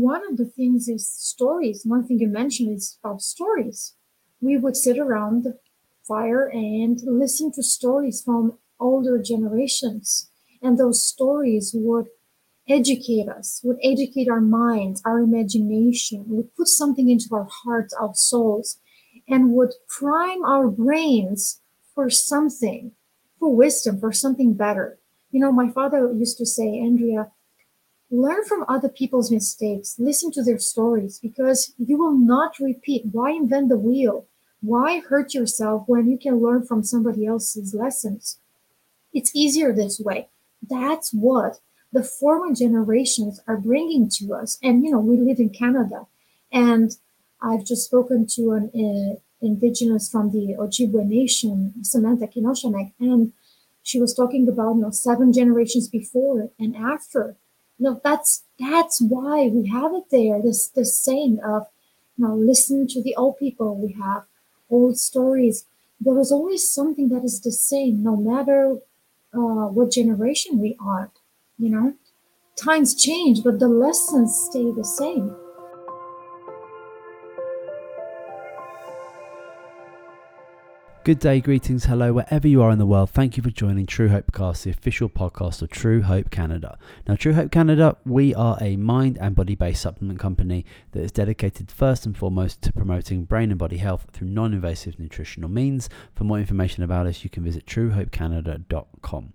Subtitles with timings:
[0.00, 1.82] one of the things is stories.
[1.84, 3.94] One thing you mentioned is about stories.
[4.40, 5.58] We would sit around the
[6.06, 10.30] fire and listen to stories from older generations.
[10.62, 12.06] And those stories would
[12.68, 18.14] educate us, would educate our minds, our imagination, would put something into our hearts, our
[18.14, 18.78] souls,
[19.28, 21.60] and would prime our brains
[21.94, 22.92] for something,
[23.38, 24.98] for wisdom, for something better.
[25.30, 27.30] You know, my father used to say, Andrea,
[28.10, 33.06] learn from other people's mistakes, listen to their stories, because you will not repeat.
[33.12, 34.26] Why invent the wheel?
[34.60, 38.38] Why hurt yourself when you can learn from somebody else's lessons?
[39.12, 40.28] It's easier this way.
[40.68, 41.60] That's what
[41.92, 44.58] the former generations are bringing to us.
[44.62, 46.06] And, you know, we live in Canada.
[46.52, 46.96] And
[47.40, 53.32] I've just spoken to an uh, indigenous from the Ojibwe Nation, Samantha Kinoshanek, and
[53.82, 57.36] she was talking about, you know, seven generations before and after.
[57.80, 60.40] Know, that's that's why we have it there.
[60.42, 61.66] This this saying of,
[62.16, 63.76] you know, listen to the old people.
[63.76, 64.24] We have
[64.70, 65.64] old stories.
[66.00, 68.78] There is always something that is the same, no matter
[69.34, 71.10] uh, what generation we are
[71.58, 71.94] you know
[72.56, 75.34] times change but the lessons stay the same
[81.02, 83.08] Good day, greetings, hello, wherever you are in the world.
[83.08, 86.76] Thank you for joining True Hope Cast, the official podcast of True Hope Canada.
[87.08, 91.10] Now, True Hope Canada, we are a mind and body based supplement company that is
[91.10, 95.88] dedicated first and foremost to promoting brain and body health through non invasive nutritional means.
[96.14, 99.32] For more information about us, you can visit truehopecanada.com.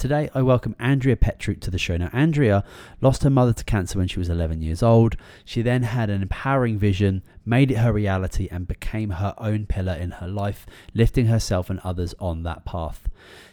[0.00, 1.94] Today, I welcome Andrea Petruk to the show.
[1.98, 2.64] Now, Andrea
[3.02, 5.14] lost her mother to cancer when she was 11 years old.
[5.44, 9.92] She then had an empowering vision, made it her reality, and became her own pillar
[9.92, 13.08] in her life, lifting herself and others on that path.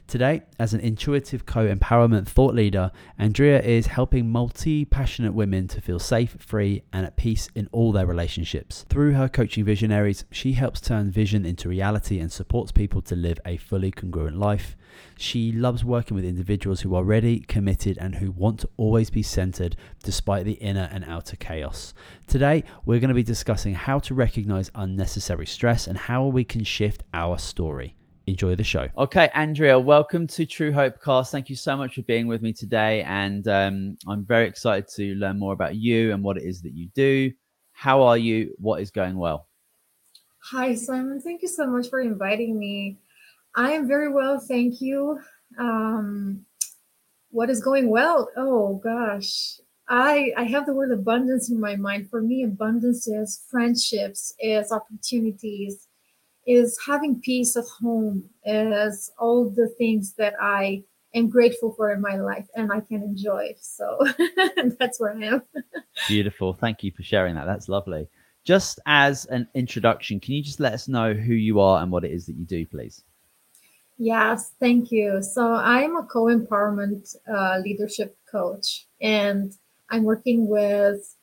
[0.07, 5.81] Today, as an intuitive co empowerment thought leader, Andrea is helping multi passionate women to
[5.81, 8.85] feel safe, free, and at peace in all their relationships.
[8.87, 13.39] Through her coaching visionaries, she helps turn vision into reality and supports people to live
[13.45, 14.77] a fully congruent life.
[15.17, 19.23] She loves working with individuals who are ready, committed, and who want to always be
[19.23, 21.93] centered despite the inner and outer chaos.
[22.27, 26.63] Today, we're going to be discussing how to recognize unnecessary stress and how we can
[26.63, 27.95] shift our story
[28.27, 28.89] enjoy the show.
[28.97, 31.31] Okay, Andrea, welcome to True Hope Cast.
[31.31, 33.01] Thank you so much for being with me today.
[33.03, 36.73] And um, I'm very excited to learn more about you and what it is that
[36.73, 37.31] you do.
[37.71, 38.53] How are you?
[38.57, 39.47] What is going well?
[40.51, 41.21] Hi, Simon.
[41.21, 42.97] Thank you so much for inviting me.
[43.55, 44.39] I am very well.
[44.39, 45.19] Thank you.
[45.57, 46.45] Um,
[47.31, 48.29] what is going well?
[48.35, 49.59] Oh, gosh.
[49.89, 52.09] I, I have the word abundance in my mind.
[52.09, 55.87] For me, abundance is friendships, is opportunities,
[56.45, 60.83] is having peace at home is all the things that I
[61.13, 63.53] am grateful for in my life and I can enjoy.
[63.59, 63.99] So
[64.79, 65.41] that's where I am.
[66.07, 66.53] Beautiful.
[66.53, 67.45] Thank you for sharing that.
[67.45, 68.07] That's lovely.
[68.45, 72.05] Just as an introduction, can you just let us know who you are and what
[72.05, 73.03] it is that you do, please?
[73.97, 75.21] Yes, thank you.
[75.21, 79.51] So I'm a co-empowerment uh, leadership coach, and
[79.89, 81.15] I'm working with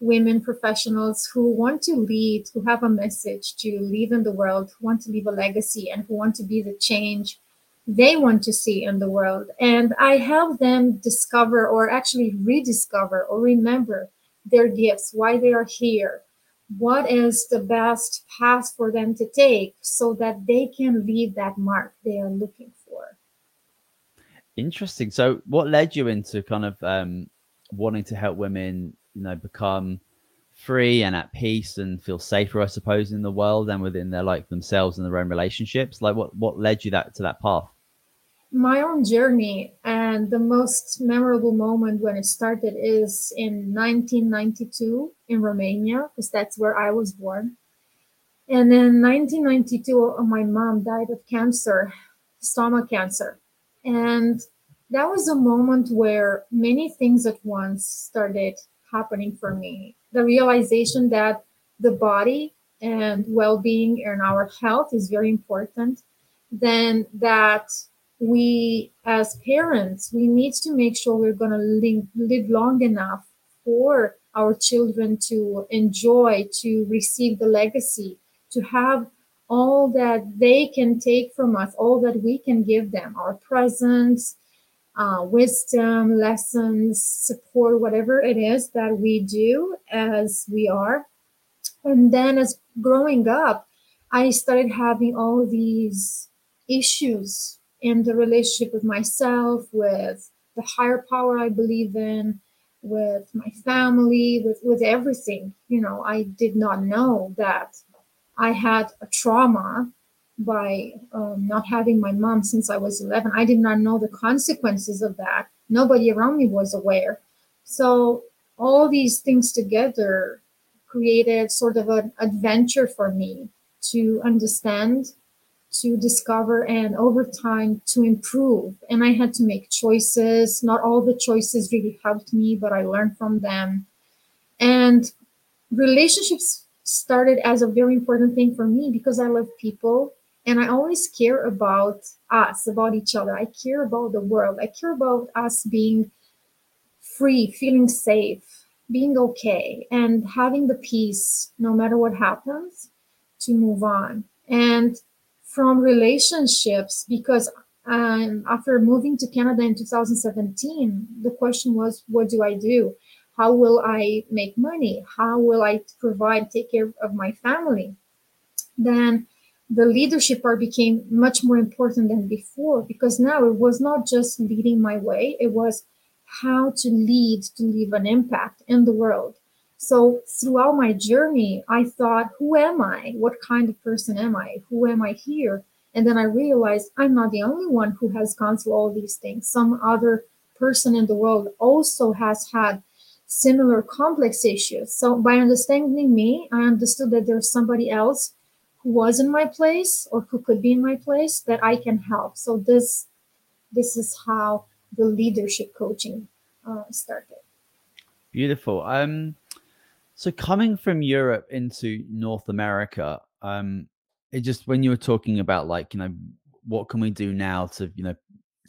[0.00, 4.70] women professionals who want to lead, who have a message to leave in the world,
[4.78, 7.38] who want to leave a legacy, and who want to be the change
[7.86, 9.48] they want to see in the world.
[9.58, 14.10] And I help them discover or actually rediscover or remember
[14.44, 16.22] their gifts, why they are here,
[16.78, 21.58] what is the best path for them to take so that they can leave that
[21.58, 23.18] mark they are looking for.
[24.56, 25.10] Interesting.
[25.10, 27.28] So, what led you into kind of um,
[27.72, 30.00] wanting to help women you know become
[30.54, 34.22] free and at peace and feel safer i suppose in the world and within their
[34.22, 36.02] like themselves and their own relationships.
[36.02, 37.64] Like what what led you that to that path?
[38.52, 45.40] My own journey and the most memorable moment when it started is in 1992 in
[45.40, 47.56] romania because that's where i was born.
[48.48, 51.92] And in 1992 my mom died of cancer
[52.40, 53.38] stomach cancer.
[53.84, 54.40] And
[54.90, 58.54] that was a moment where many things at once started
[58.92, 59.96] happening for me.
[60.12, 61.44] The realization that
[61.78, 66.02] the body and well-being and our health is very important.
[66.50, 67.68] Then that
[68.18, 73.26] we as parents we need to make sure we're going to live, live long enough
[73.64, 78.18] for our children to enjoy to receive the legacy
[78.50, 79.06] to have
[79.48, 84.36] all that they can take from us all that we can give them our presence
[85.00, 91.06] uh, wisdom, lessons, support, whatever it is that we do as we are.
[91.82, 93.66] And then as growing up,
[94.12, 96.28] I started having all these
[96.68, 102.40] issues in the relationship with myself, with the higher power I believe in,
[102.82, 105.54] with my family, with, with everything.
[105.68, 107.74] You know, I did not know that
[108.36, 109.92] I had a trauma
[110.40, 113.32] by um, not having my mom since I was 11.
[113.34, 115.48] I did not know the consequences of that.
[115.68, 117.20] Nobody around me was aware.
[117.64, 118.24] So,
[118.56, 120.42] all these things together
[120.86, 123.48] created sort of an adventure for me
[123.90, 125.12] to understand,
[125.72, 128.74] to discover, and over time to improve.
[128.90, 130.62] And I had to make choices.
[130.62, 133.86] Not all the choices really helped me, but I learned from them.
[134.58, 135.10] And
[135.70, 140.12] relationships started as a very important thing for me because I love people
[140.46, 142.00] and I always care about
[142.30, 143.36] us, about each other.
[143.36, 144.58] I care about the world.
[144.60, 146.10] I care about us being
[147.00, 148.42] free, feeling safe,
[148.90, 152.90] being okay, and having the peace no matter what happens
[153.40, 154.24] to move on.
[154.48, 154.96] And
[155.44, 157.50] from relationships, because
[157.86, 162.94] um, after moving to Canada in 2017, the question was, what do I do?
[163.36, 165.04] How will I make money?
[165.16, 167.96] How will I provide, take care of my family?
[168.76, 169.26] Then
[169.70, 174.40] the leadership part became much more important than before because now it was not just
[174.40, 175.84] leading my way, it was
[176.42, 179.36] how to lead to leave an impact in the world.
[179.76, 183.14] So throughout my journey, I thought, who am I?
[183.16, 184.56] What kind of person am I?
[184.68, 185.64] Who am I here?
[185.94, 189.16] And then I realized I'm not the only one who has gone through all these
[189.16, 189.48] things.
[189.48, 190.24] Some other
[190.58, 192.82] person in the world also has had
[193.26, 194.92] similar complex issues.
[194.94, 198.34] So by understanding me, I understood that there's somebody else
[198.82, 201.98] who was in my place or who could be in my place that I can
[201.98, 202.36] help.
[202.36, 203.06] So this
[203.72, 204.66] this is how
[204.96, 206.28] the leadership coaching
[206.66, 207.36] uh, started.
[208.32, 208.82] Beautiful.
[208.82, 209.36] Um,
[210.14, 213.86] so coming from Europe into North America, um,
[214.32, 216.14] it just when you were talking about like you know
[216.66, 218.14] what can we do now to you know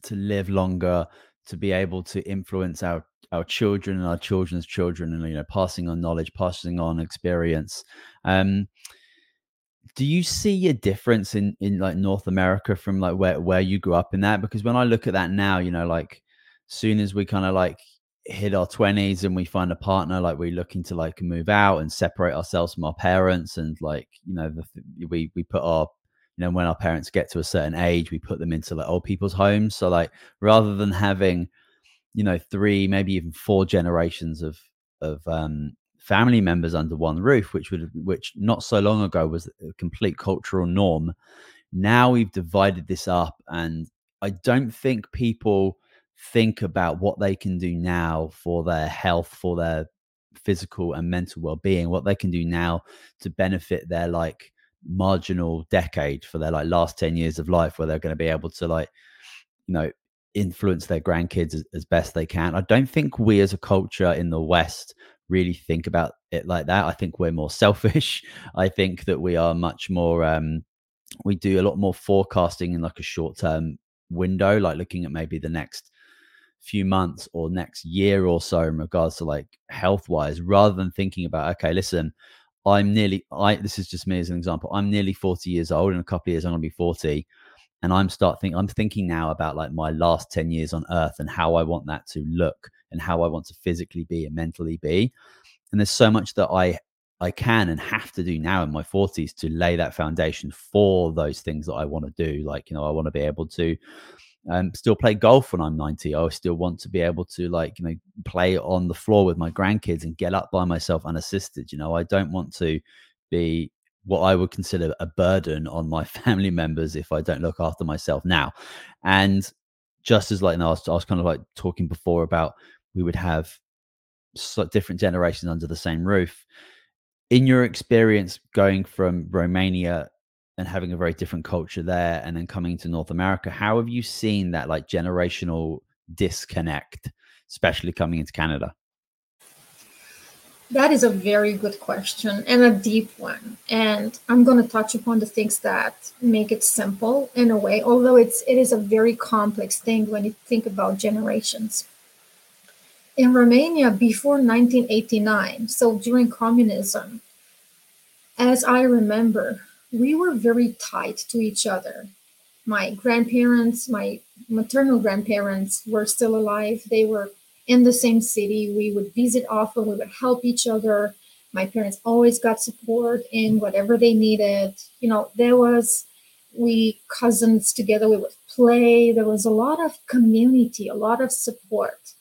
[0.04, 1.06] to live longer,
[1.48, 5.46] to be able to influence our our children and our children's children, and you know
[5.50, 7.84] passing on knowledge, passing on experience.
[8.26, 8.68] Um,
[9.96, 13.80] do you see a difference in in like North America from like where where you
[13.80, 14.42] grew up in that?
[14.42, 16.22] Because when I look at that now, you know, like
[16.68, 17.80] soon as we kind of like
[18.26, 21.80] hit our 20s and we find a partner like we're looking to like move out
[21.80, 24.64] and separate ourselves from our parents and like you know the,
[25.08, 25.88] we we put our
[26.38, 28.88] you know when our parents get to a certain age we put them into like
[28.88, 31.50] old people's homes so like rather than having
[32.14, 34.58] you know three maybe even four generations of
[35.02, 39.48] of um family members under one roof, which would which not so long ago was
[39.62, 41.14] a complete cultural norm.
[41.72, 43.88] Now we've divided this up, and
[44.22, 45.78] I don't think people
[46.34, 49.86] think about what they can do now for their health, for their
[50.36, 52.82] physical and mental well-being, what they can do now
[53.20, 54.52] to benefit their like
[54.84, 58.28] marginal decade for their like last 10 years of life where they're going to be
[58.28, 58.90] able to like
[59.68, 59.92] you know
[60.34, 62.56] influence their grandkids as, as, best they can.
[62.56, 64.96] I don't think we as a culture in the West
[65.32, 66.86] really think about it like that.
[66.86, 68.24] I think we're more selfish.
[68.56, 70.64] I think that we are much more um
[71.26, 73.78] we do a lot more forecasting in like a short term
[74.10, 75.92] window, like looking at maybe the next
[76.62, 80.92] few months or next year or so in regards to like health wise, rather than
[80.92, 82.14] thinking about, okay, listen,
[82.66, 84.70] I'm nearly I this is just me as an example.
[84.74, 85.94] I'm nearly 40 years old.
[85.94, 87.26] In a couple of years, I'm gonna be 40.
[87.84, 91.16] And I'm start thinking I'm thinking now about like my last 10 years on earth
[91.20, 94.36] and how I want that to look and how I want to physically be and
[94.36, 95.12] mentally be.
[95.72, 96.80] And there's so much that I
[97.22, 101.14] I can and have to do now in my 40s to lay that foundation for
[101.14, 102.44] those things that I want to do.
[102.44, 103.78] Like, you know, I want to be able to
[104.50, 106.16] um, still play golf when I'm 90.
[106.16, 107.96] I still want to be able to, like, you know,
[108.26, 111.72] play on the floor with my grandkids and get up by myself unassisted.
[111.72, 112.80] You know, I don't want to
[113.30, 113.72] be
[114.06, 117.84] what I would consider a burden on my family members if I don't look after
[117.84, 118.52] myself now.
[119.04, 119.48] And
[120.02, 122.56] just as like, you know, I was, I was kind of like talking before about
[122.96, 123.58] we would have
[124.72, 126.46] different generations under the same roof.
[127.30, 130.10] In your experience going from Romania
[130.58, 133.90] and having a very different culture there and then coming to North America, how have
[133.90, 135.80] you seen that like generational
[136.14, 137.12] disconnect,
[137.50, 138.74] especially coming into Canada?
[140.70, 143.58] That is a very good question and a deep one.
[143.70, 147.84] And I'm going to touch upon the things that make it simple in a way,
[147.84, 151.88] although it's it is a very complex thing when you think about generations
[153.18, 157.22] in Romania before 1989, so during communism,
[158.38, 162.08] as I remember, we were very tight to each other.
[162.66, 166.84] My grandparents, my maternal grandparents were still alive.
[166.90, 167.32] They were
[167.68, 168.74] in the same city.
[168.76, 171.16] We would visit often, we would help each other.
[171.54, 174.76] My parents always got support in whatever they needed.
[175.02, 176.06] You know, there was,
[176.58, 179.12] we cousins together, we would play.
[179.12, 182.14] There was a lot of community, a lot of support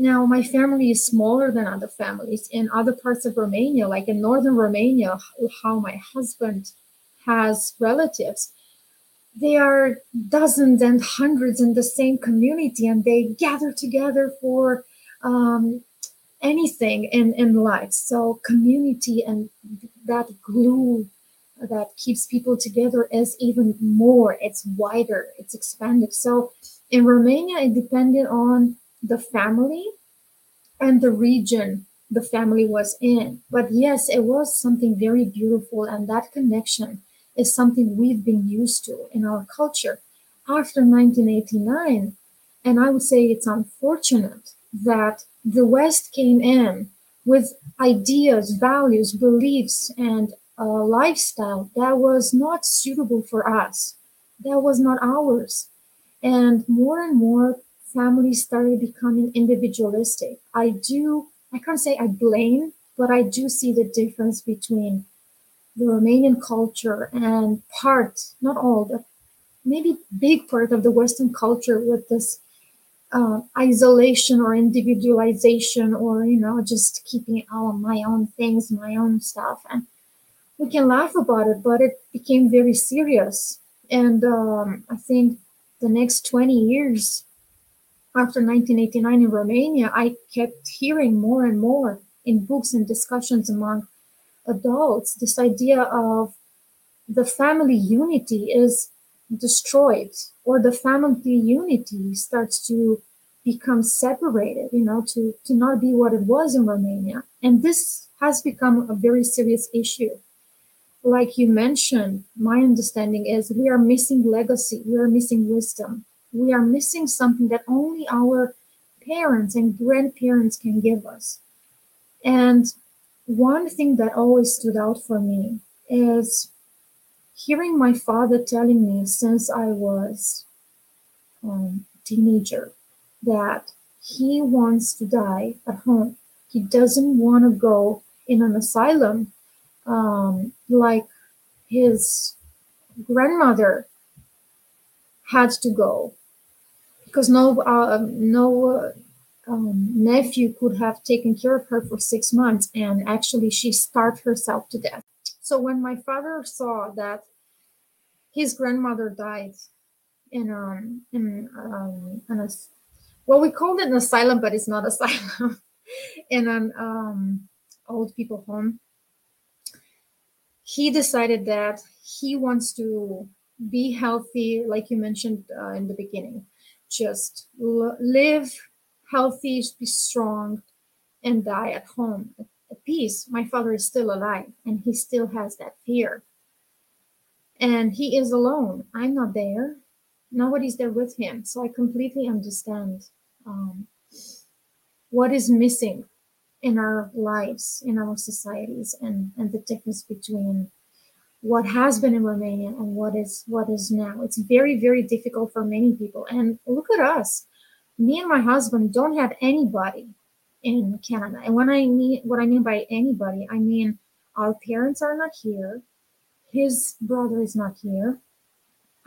[0.00, 4.20] Now, my family is smaller than other families in other parts of Romania, like in
[4.20, 5.18] northern Romania,
[5.64, 6.70] how my husband
[7.26, 8.52] has relatives.
[9.34, 9.96] They are
[10.28, 14.84] dozens and hundreds in the same community, and they gather together for
[15.24, 15.82] um,
[16.40, 17.92] anything in, in life.
[17.92, 19.50] So, community and
[20.06, 21.10] that glue
[21.60, 26.14] that keeps people together is even more, it's wider, it's expanded.
[26.14, 26.52] So,
[26.88, 29.86] in Romania, it depended on the family
[30.80, 33.42] and the region the family was in.
[33.50, 37.02] But yes, it was something very beautiful, and that connection
[37.36, 40.00] is something we've been used to in our culture.
[40.48, 42.16] After 1989,
[42.64, 46.90] and I would say it's unfortunate that the West came in
[47.24, 53.94] with ideas, values, beliefs, and a lifestyle that was not suitable for us,
[54.40, 55.68] that was not ours.
[56.22, 57.60] And more and more
[57.92, 60.40] families started becoming individualistic.
[60.54, 65.04] I do, I can't say I blame, but I do see the difference between
[65.76, 69.04] the Romanian culture and part, not all, but
[69.64, 72.40] maybe big part of the Western culture with this
[73.12, 79.20] uh, isolation or individualization or, you know, just keeping all my own things, my own
[79.20, 79.62] stuff.
[79.70, 79.86] And
[80.58, 83.58] we can laugh about it, but it became very serious.
[83.90, 85.38] And um, I think
[85.80, 87.24] the next 20 years
[88.16, 93.86] after 1989 in Romania, I kept hearing more and more in books and discussions among
[94.46, 96.34] adults this idea of
[97.06, 98.90] the family unity is
[99.34, 100.10] destroyed
[100.44, 103.02] or the family unity starts to
[103.44, 107.24] become separated you know to to not be what it was in romania.
[107.42, 110.10] And this has become a very serious issue.
[111.02, 116.52] Like you mentioned my understanding is we are missing legacy we are missing wisdom we
[116.52, 118.54] are missing something that only our
[119.06, 121.40] parents and grandparents can give us.
[122.24, 122.66] And
[123.26, 126.50] one thing that always stood out for me is
[127.34, 130.44] hearing my father telling me since I was
[131.42, 132.72] um, teenager
[133.22, 136.16] that he wants to die at home.
[136.50, 139.32] He doesn't want to go in an asylum
[139.86, 141.06] um, like
[141.68, 142.34] his
[143.04, 143.86] grandmother
[145.30, 146.14] had to go
[147.18, 152.32] because no uh, no uh, um, nephew could have taken care of her for six
[152.32, 155.02] months, and actually she starved herself to death.
[155.40, 157.24] So when my father saw that
[158.32, 159.54] his grandmother died
[160.30, 162.48] in um in um in a,
[163.26, 165.60] well we called it an asylum, but it's not asylum
[166.30, 167.48] in an um
[167.88, 168.78] old people home.
[170.62, 176.46] He decided that he wants to be healthy, like you mentioned uh, in the beginning
[176.90, 178.54] just live
[179.10, 180.62] healthy, be strong,
[181.22, 182.34] and die at home
[182.70, 183.26] at peace.
[183.28, 186.22] My father is still alive and he still has that fear.
[187.60, 188.84] And he is alone.
[188.94, 189.76] I'm not there.
[190.30, 191.44] Nobody's there with him.
[191.44, 193.06] So I completely understand
[193.46, 193.88] um,
[195.10, 196.04] what is missing
[196.62, 200.70] in our lives, in our societies, and, and the difference between
[201.40, 204.22] what has been in Romania and what is what is now.
[204.22, 206.26] It's very very difficult for many people.
[206.30, 207.46] And look at us.
[207.98, 210.08] Me and my husband don't have anybody
[210.62, 211.40] in Canada.
[211.44, 213.98] And when I mean what I mean by anybody, I mean
[214.36, 215.82] our parents are not here.
[216.52, 218.18] His brother is not here.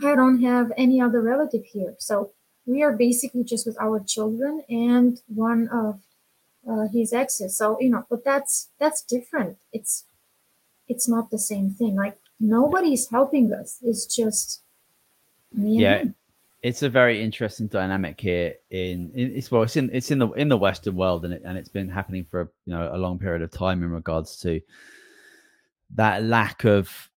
[0.03, 1.95] I don't have any other relative here.
[1.99, 2.31] So
[2.65, 5.99] we are basically just with our children and one of
[6.69, 7.57] uh, his exes.
[7.57, 9.57] So you know, but that's that's different.
[9.73, 10.05] It's
[10.87, 11.95] it's not the same thing.
[11.95, 13.77] Like nobody's helping us.
[13.81, 14.63] It's just
[15.55, 15.99] yeah.
[15.99, 16.15] Him.
[16.61, 18.53] It's a very interesting dynamic here.
[18.69, 21.41] In, in, it's well, it's in it's in the in the Western world, and it
[21.45, 24.61] and it's been happening for you know a long period of time in regards to
[25.95, 27.09] that lack of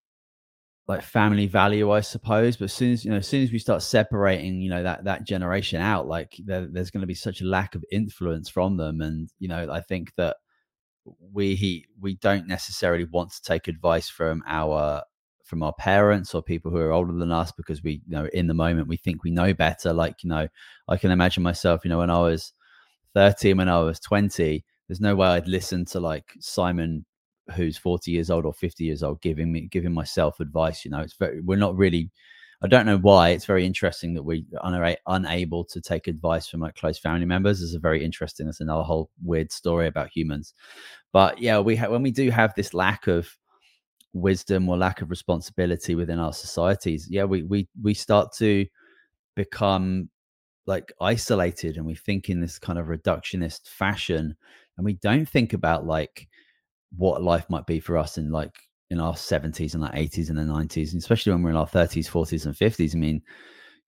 [0.87, 2.57] like family value, I suppose.
[2.57, 5.03] But as soon as you know, as soon as we start separating, you know, that
[5.03, 8.77] that generation out, like there, there's going to be such a lack of influence from
[8.77, 10.37] them, and you know, I think that
[11.31, 15.03] we we don't necessarily want to take advice from our
[15.45, 18.47] from our parents or people who are older than us because we you know in
[18.47, 19.93] the moment we think we know better.
[19.93, 20.47] Like you know
[20.87, 22.53] i can imagine myself you know when i was
[23.13, 27.05] 13 when i was 20 there's no way i'd listen to like simon
[27.55, 30.99] who's 40 years old or 50 years old giving me giving myself advice you know?
[30.99, 32.11] It's very we're not really
[32.61, 36.61] i don't know why it's very interesting that we are unable to take advice from
[36.61, 40.53] like close family members is a very interesting that's another whole weird story about humans.
[41.13, 43.37] But yeah we have when we do have this lack of
[44.15, 47.07] wisdom or lack of responsibility within our societies.
[47.09, 48.65] Yeah we we we start to
[49.35, 50.09] become
[50.65, 54.35] like isolated and we think in this kind of reductionist fashion
[54.77, 56.27] and we don't think about like
[56.97, 58.57] what life might be for us in like
[58.89, 61.67] in our 70s and our 80s and the 90s and especially when we're in our
[61.67, 63.21] 30s 40s and 50s i mean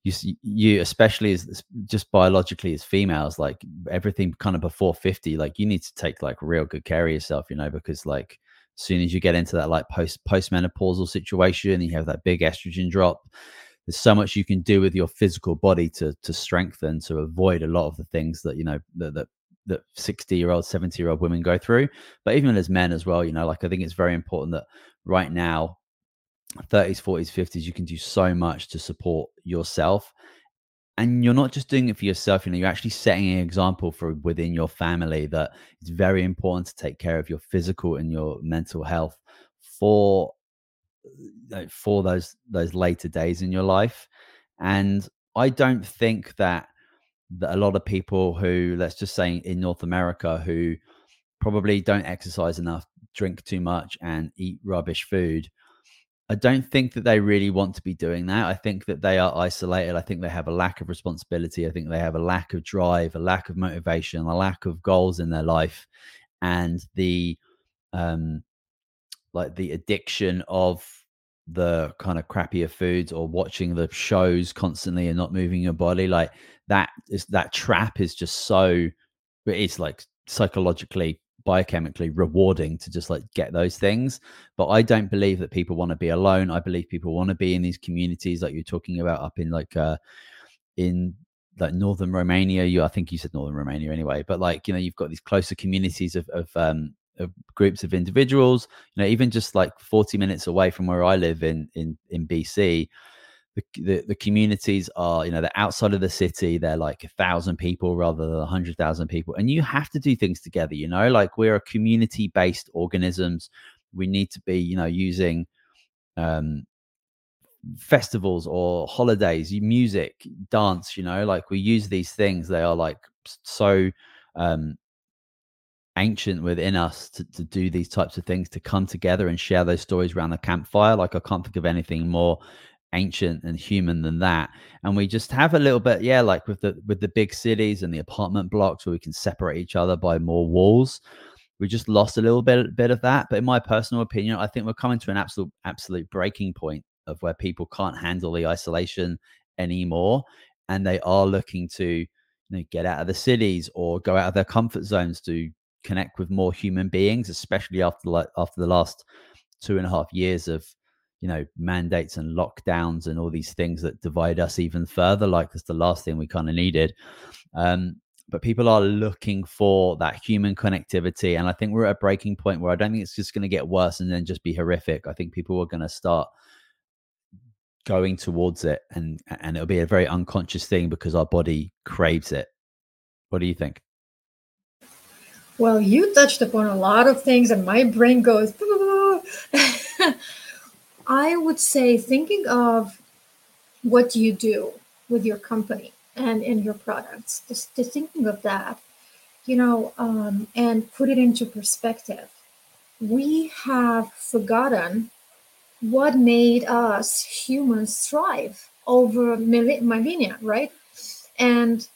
[0.03, 0.11] you
[0.43, 5.65] you especially as just biologically as females like everything kind of before 50 like you
[5.65, 8.39] need to take like real good care of yourself you know because like
[8.77, 12.41] as soon as you get into that like post postmenopausal situation you have that big
[12.41, 13.21] estrogen drop
[13.87, 17.63] there's so much you can do with your physical body to to strengthen to avoid
[17.63, 19.27] a lot of the things that you know that that,
[19.65, 21.89] that 60 year old 70 year old women go through.
[22.23, 24.65] But even as men as well you know like i think it's very important that
[25.05, 25.77] right now
[26.69, 30.13] 30s 40s 50s you can do so much to support yourself
[30.97, 33.91] and you're not just doing it for yourself you know you're actually setting an example
[33.91, 35.51] for within your family that
[35.81, 39.17] it's very important to take care of your physical and your mental health
[39.79, 40.33] for
[41.69, 44.07] for those those later days in your life.
[44.59, 46.67] And i don't think that
[47.37, 50.75] that a lot of people who let's just say in north america who
[51.39, 55.47] probably don't exercise enough drink too much and eat rubbish food
[56.29, 58.45] i don't think that they really want to be doing that.
[58.47, 59.95] I think that they are isolated.
[59.95, 61.65] I think they have a lack of responsibility.
[61.65, 64.81] I think they have a lack of drive a lack of motivation a lack of
[64.81, 65.87] goals in their life.
[66.41, 67.37] And the
[67.93, 68.43] um
[69.33, 70.85] like the addiction of
[71.47, 76.07] the kind of crappier foods or watching the shows constantly and not moving your body
[76.07, 76.31] like
[76.67, 78.87] that is that trap is just so
[79.45, 84.19] it's like psychologically biochemically rewarding to just like get those things.
[84.57, 86.51] But i don't believe that people want to be alone.
[86.51, 89.49] I believe people want to be in these communities like you're talking about up in
[89.49, 89.97] like uh
[90.75, 91.15] in
[91.59, 92.65] like northern romania.
[92.65, 95.19] You i think you said northern romania anyway but like you know you've got these
[95.19, 98.67] closer communities of, of um of groups of individuals.
[98.95, 102.27] You know, even just like 40 minutes away from where I live in in in
[102.27, 102.89] BC,
[103.57, 106.57] the, the, the communities are you know they're outside of the city.
[106.57, 109.99] They're like a thousand people rather than a hundred thousand people, and you have to
[109.99, 110.75] do things together.
[110.75, 113.49] You know, like we're a community based organisms.
[113.93, 115.47] We need to be you know using
[116.17, 116.65] um
[117.79, 122.99] festivals or holidays music dance you know like we use these things they are like
[123.43, 123.91] so
[124.35, 124.75] um
[125.97, 129.65] ancient within us to, to do these types of things to come together and share
[129.65, 132.39] those stories around the campfire like i can't think of anything more
[132.93, 134.49] ancient and human than that.
[134.83, 137.83] And we just have a little bit yeah like with the with the big cities
[137.83, 141.01] and the apartment blocks where we can separate each other by more walls.
[141.59, 143.27] We just lost a little bit bit of that.
[143.29, 146.83] But in my personal opinion i think we're coming to an absolute absolute breaking point
[147.07, 149.17] of where people can't handle the isolation
[149.57, 150.23] anymore.
[150.69, 152.07] And they are looking to you
[152.49, 155.49] know get out of the cities or go out of their comfort zones to
[155.83, 159.05] connect with more human beings, especially after like after the last
[159.61, 160.65] two and a half years of
[161.21, 165.27] you know mandates and lockdowns and all these things that divide us even further.
[165.27, 166.93] Like it's the last thing we kind of needed.
[167.55, 167.97] Um,
[168.29, 172.35] but people are looking for that human connectivity, and I think we're at a breaking
[172.35, 174.53] point where I don't think it's just going to get worse and then just be
[174.53, 175.07] horrific.
[175.07, 176.27] I think people are going to start
[177.85, 182.33] going towards it and and it'll be a very unconscious thing because our body craves
[182.33, 182.49] it
[183.29, 183.81] what do you think
[185.57, 188.53] well, you touched upon a lot of things, and my brain goes.
[191.07, 193.01] I would say, thinking of
[193.81, 194.73] what you do
[195.09, 198.79] with your company and in your products, just, just thinking of that,
[199.45, 202.29] you know, um, and put it into perspective.
[202.99, 205.11] We have forgotten
[205.79, 210.71] what made us humans thrive over millennia, right?
[211.37, 211.87] And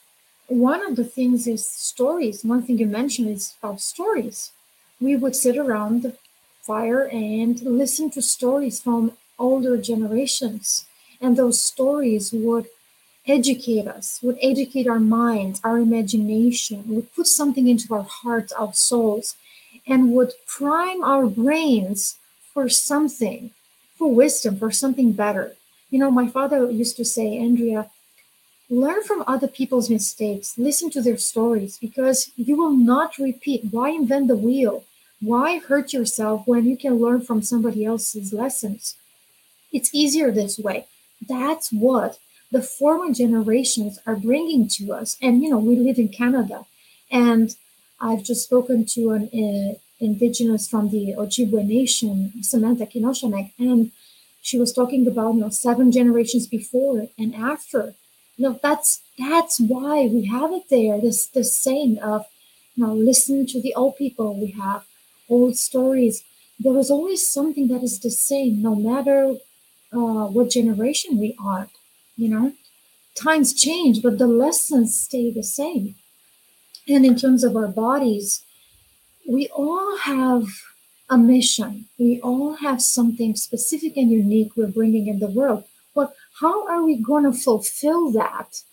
[0.48, 2.44] one of the things is stories.
[2.44, 4.52] One thing you mentioned is about stories.
[5.00, 6.16] We would sit around the
[6.62, 10.86] fire and listen to stories from older generations.
[11.20, 12.68] And those stories would
[13.28, 18.74] educate us, would educate our minds, our imagination, would put something into our hearts, our
[18.74, 19.36] souls,
[19.88, 22.18] and would prime our brains
[22.54, 23.52] for something,
[23.96, 25.56] for wisdom, for something better.
[25.90, 27.90] You know, my father used to say, Andrea,
[28.70, 33.66] learn from other people's mistakes, listen to their stories because you will not repeat.
[33.72, 34.84] Why invent the wheel?
[35.22, 38.96] Why hurt yourself when you can learn from somebody else's lessons?
[39.72, 40.88] It's easier this way.
[41.28, 42.20] That's what
[42.52, 45.18] the former generations are bringing to us.
[45.22, 46.66] And, you know, we live in Canada.
[47.10, 47.56] And
[48.00, 53.92] I've just spoken to an uh, indigenous from the Ojibwe Nation, Samantha Kinoshanek, and
[54.42, 57.94] she was talking about, you know, seven generations before and after
[58.42, 62.26] you know that's that's why we have it there this this saying of
[62.74, 64.84] you know listen to the old people we have
[65.32, 66.24] old stories
[66.60, 69.36] there is always something that is the same no matter
[69.94, 71.68] uh, what generation we are
[72.16, 72.54] you know
[73.16, 75.96] times change, but the lessons stay the same.
[76.88, 78.44] And in terms of our bodies,
[79.28, 80.46] we all have
[81.10, 81.88] a mission.
[82.00, 85.66] We all have something specific and unique we're bringing in the world.
[85.94, 88.64] But how are we going to fulfill that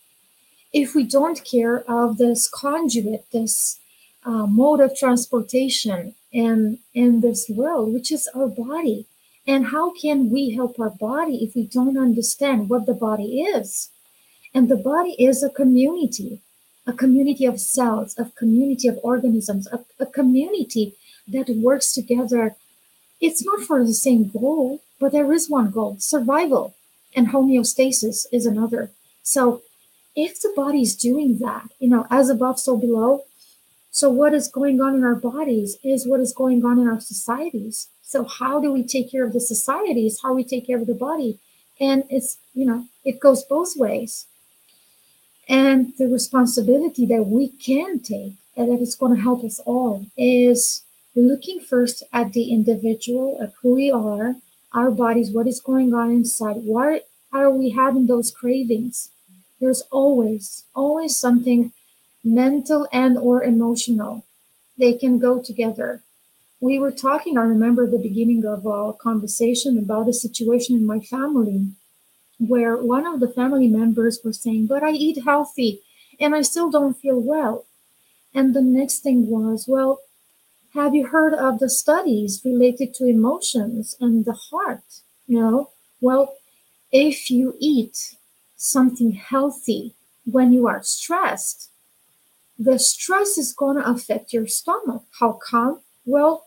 [0.73, 3.81] if we don't care of this conduit, this
[4.25, 9.07] uh, mode of transportation in in this world, which is our body?
[9.47, 13.91] And how can we help our body if we don't understand what the body is?
[14.55, 16.41] And the body is a community,
[16.87, 20.95] a community of cells, a community of organisms, a, a community
[21.27, 22.57] that works together.
[23.21, 26.75] It's not for the same goal, but there is one goal survival,
[27.15, 28.91] and homeostasis is another.
[29.23, 29.63] So
[30.15, 33.25] if the body is doing that, you know, as above, so below,
[33.99, 37.01] so what is going on in our bodies is what is going on in our
[37.01, 37.89] societies.
[38.01, 40.21] So how do we take care of the societies?
[40.23, 41.41] How we take care of the body?
[41.81, 44.27] And it's, you know, it goes both ways.
[45.49, 50.07] And the responsibility that we can take and that is going to help us all
[50.17, 50.83] is
[51.17, 54.37] looking first at the individual, at who we are,
[54.73, 57.01] our bodies, what is going on inside, why
[57.33, 59.11] are we having those cravings?
[59.61, 61.73] There's always, always something
[62.25, 64.25] mental and or emotional.
[64.79, 66.03] They can go together.
[66.61, 71.01] We were talking, I remember the beginning of our conversation about a situation in my
[71.01, 71.73] family
[72.39, 75.83] where one of the family members was saying, But I eat healthy
[76.21, 77.67] and I still don't feel well.
[78.35, 80.01] And the next thing was, Well,
[80.75, 85.01] have you heard of the studies related to emotions and the heart?
[85.27, 86.37] You know, well,
[86.93, 88.17] if you eat
[88.57, 91.68] something healthy when you are stressed,
[92.59, 95.03] the stress is going to affect your stomach.
[95.21, 95.81] How come?
[96.05, 96.47] Well,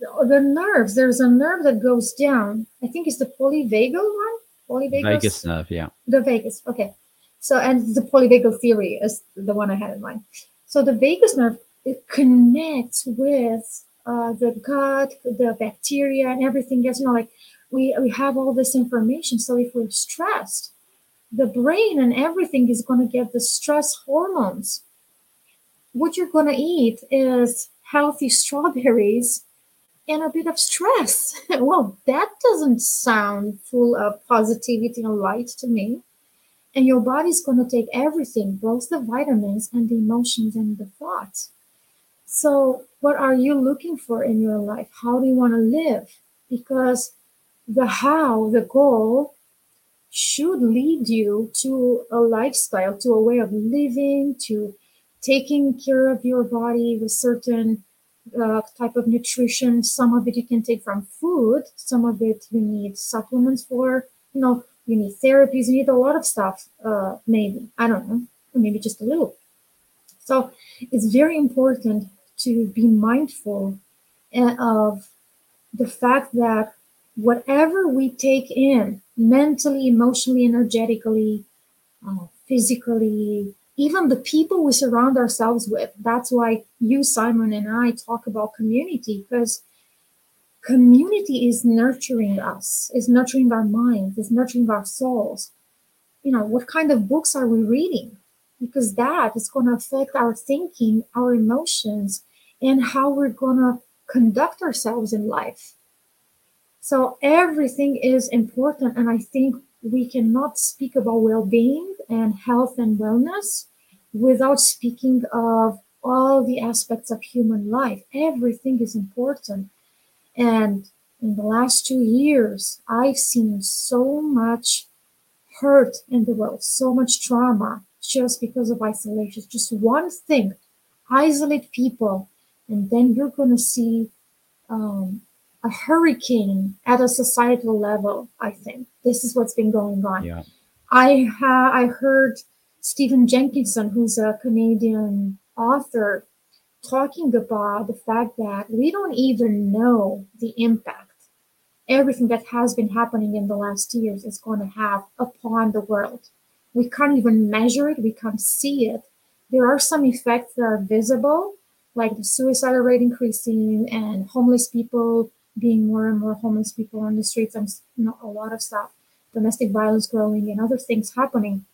[0.00, 2.66] the nerves, there's a nerve that goes down.
[2.82, 5.02] I think it's the polyvagal one polyvagus?
[5.02, 5.88] Vagus nerve, yeah.
[6.06, 6.94] The vagus, okay.
[7.40, 10.22] So, and the polyvagal theory is the one I had in mind.
[10.66, 17.00] So, the vagus nerve it connects with uh, the gut, the bacteria, and everything else.
[17.00, 17.30] You know, like
[17.70, 19.38] we we have all this information.
[19.38, 20.72] So, if we're stressed,
[21.32, 24.82] the brain and everything is going to get the stress hormones.
[25.92, 29.44] What you're going to eat is healthy strawberries
[30.06, 31.34] and a bit of stress.
[31.50, 36.02] well, that doesn't sound full of positivity and light to me.
[36.74, 40.86] And your body's going to take everything, both the vitamins and the emotions and the
[40.86, 41.50] thoughts.
[42.26, 44.88] So, what are you looking for in your life?
[45.02, 46.18] How do you want to live?
[46.50, 47.12] Because
[47.66, 49.34] the how, the goal,
[50.10, 54.74] should lead you to a lifestyle, to a way of living, to
[55.22, 57.84] taking care of your body with certain
[58.40, 59.82] uh, type of nutrition.
[59.82, 61.64] Some of it you can take from food.
[61.76, 64.06] Some of it you need supplements for.
[64.34, 65.66] You know, you need therapies.
[65.66, 66.66] You need a lot of stuff.
[66.84, 68.22] Uh, maybe I don't know,
[68.54, 69.34] maybe just a little.
[70.24, 70.52] So
[70.92, 73.78] it's very important to be mindful
[74.34, 75.08] uh, of
[75.72, 76.74] the fact that
[77.16, 81.44] whatever we take in mentally, emotionally, energetically,
[82.06, 85.92] uh, physically, even the people we surround ourselves with.
[86.00, 89.62] That's why you, Simon, and I talk about community because
[90.64, 95.52] community is nurturing us, is nurturing our minds, is nurturing our souls.
[96.24, 98.16] You know, what kind of books are we reading?
[98.60, 102.24] Because that is going to affect our thinking, our emotions,
[102.60, 105.74] and how we're going to conduct ourselves in life.
[106.80, 108.98] So everything is important.
[108.98, 113.66] And I think we cannot speak about well being and health and wellness
[114.12, 118.02] without speaking of all the aspects of human life.
[118.14, 119.68] Everything is important.
[120.36, 120.88] And
[121.20, 124.86] in the last two years, I've seen so much
[125.60, 129.42] hurt in the world, so much trauma just because of isolation.
[129.48, 130.54] Just one thing,
[131.10, 132.30] isolate people,
[132.68, 134.10] and then you're going to see
[134.70, 135.22] um,
[135.64, 138.28] a hurricane at a societal level.
[138.40, 140.24] I think this is what's been going on.
[140.24, 140.42] Yeah.
[140.90, 142.38] I ha- I heard
[142.80, 146.26] Stephen Jenkinson, who's a Canadian author,
[146.88, 151.08] talking about the fact that we don't even know the impact
[151.88, 155.80] everything that has been happening in the last years is going to have upon the
[155.80, 156.28] world.
[156.74, 159.02] We can't even measure it, we can't see it.
[159.50, 161.54] There are some effects that are visible,
[161.94, 167.16] like the suicide rate increasing and homeless people being more and more homeless people on
[167.16, 168.92] the streets and you know, a lot of stuff,
[169.32, 171.64] domestic violence growing and other things happening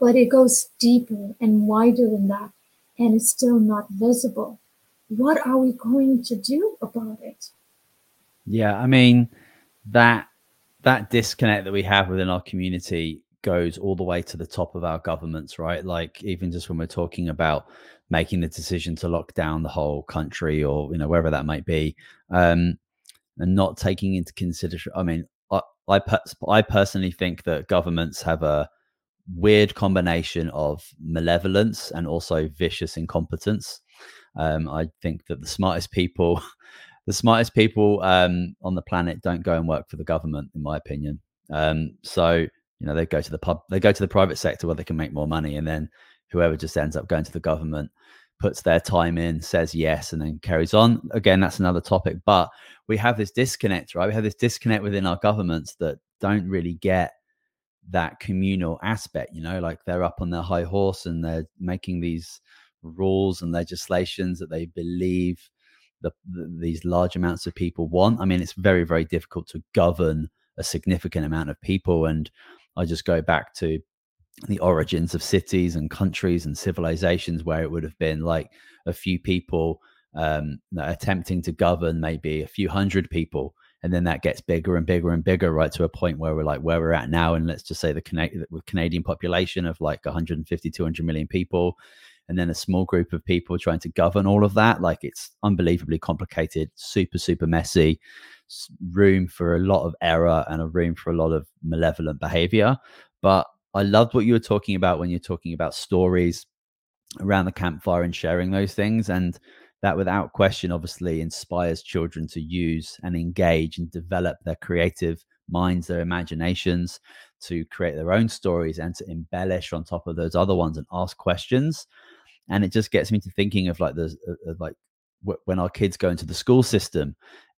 [0.00, 2.50] but it goes deeper and wider than that,
[2.98, 4.60] and it's still not visible.
[5.08, 7.50] What are we going to do about it?
[8.46, 9.28] Yeah, I mean
[9.86, 10.28] that
[10.82, 14.74] that disconnect that we have within our community goes all the way to the top
[14.74, 15.84] of our governments, right?
[15.84, 17.66] Like even just when we're talking about
[18.10, 21.64] making the decision to lock down the whole country or you know wherever that might
[21.64, 21.96] be,
[22.30, 22.78] um,
[23.38, 24.92] and not taking into consideration.
[24.94, 26.00] I mean, I I,
[26.48, 28.68] I personally think that governments have a
[29.34, 33.80] weird combination of malevolence and also vicious incompetence.
[34.36, 36.42] Um, I think that the smartest people,
[37.06, 40.62] the smartest people um, on the planet, don't go and work for the government, in
[40.62, 41.20] my opinion.
[41.52, 44.66] Um, so you know they go to the pub, they go to the private sector
[44.66, 45.88] where they can make more money, and then
[46.30, 47.90] whoever just ends up going to the government
[48.38, 51.00] puts their time in, says yes, and then carries on.
[51.12, 52.18] Again, that's another topic.
[52.26, 52.50] But
[52.88, 54.08] we have this disconnect, right?
[54.08, 57.12] We have this disconnect within our governments that don't really get
[57.90, 62.00] that communal aspect you know like they're up on their high horse and they're making
[62.00, 62.40] these
[62.82, 65.50] rules and legislations that they believe
[66.02, 68.20] the, the, these large amounts of people want.
[68.20, 72.30] I mean it's very very difficult to govern a significant amount of people and
[72.76, 73.78] i just go back to
[74.48, 78.50] the origins of cities and countries and civilizations where it would have been like
[78.86, 79.80] a few people
[80.14, 84.86] um, attempting to govern maybe a few hundred people and then that gets bigger and
[84.86, 87.46] bigger and bigger right to a point where we're like where we're at now and
[87.46, 88.00] let's just say the
[88.66, 91.76] canadian population of like 150 200 million people
[92.28, 95.30] and then a small group of people trying to govern all of that like it's
[95.42, 98.00] unbelievably complicated super super messy
[98.92, 102.76] room for a lot of error and a room for a lot of malevolent behavior.
[103.22, 106.46] But i loved what you were talking about when you're talking about stories
[107.20, 109.38] around the campfire and sharing those things and
[109.86, 115.86] that without question obviously inspires children to use and engage and develop their creative minds
[115.86, 116.98] their imaginations
[117.40, 120.88] to create their own stories and to embellish on top of those other ones and
[120.92, 121.86] ask questions.
[122.48, 124.74] And it just gets me to thinking of like the uh, like
[125.24, 127.14] w- when our kids go into the school system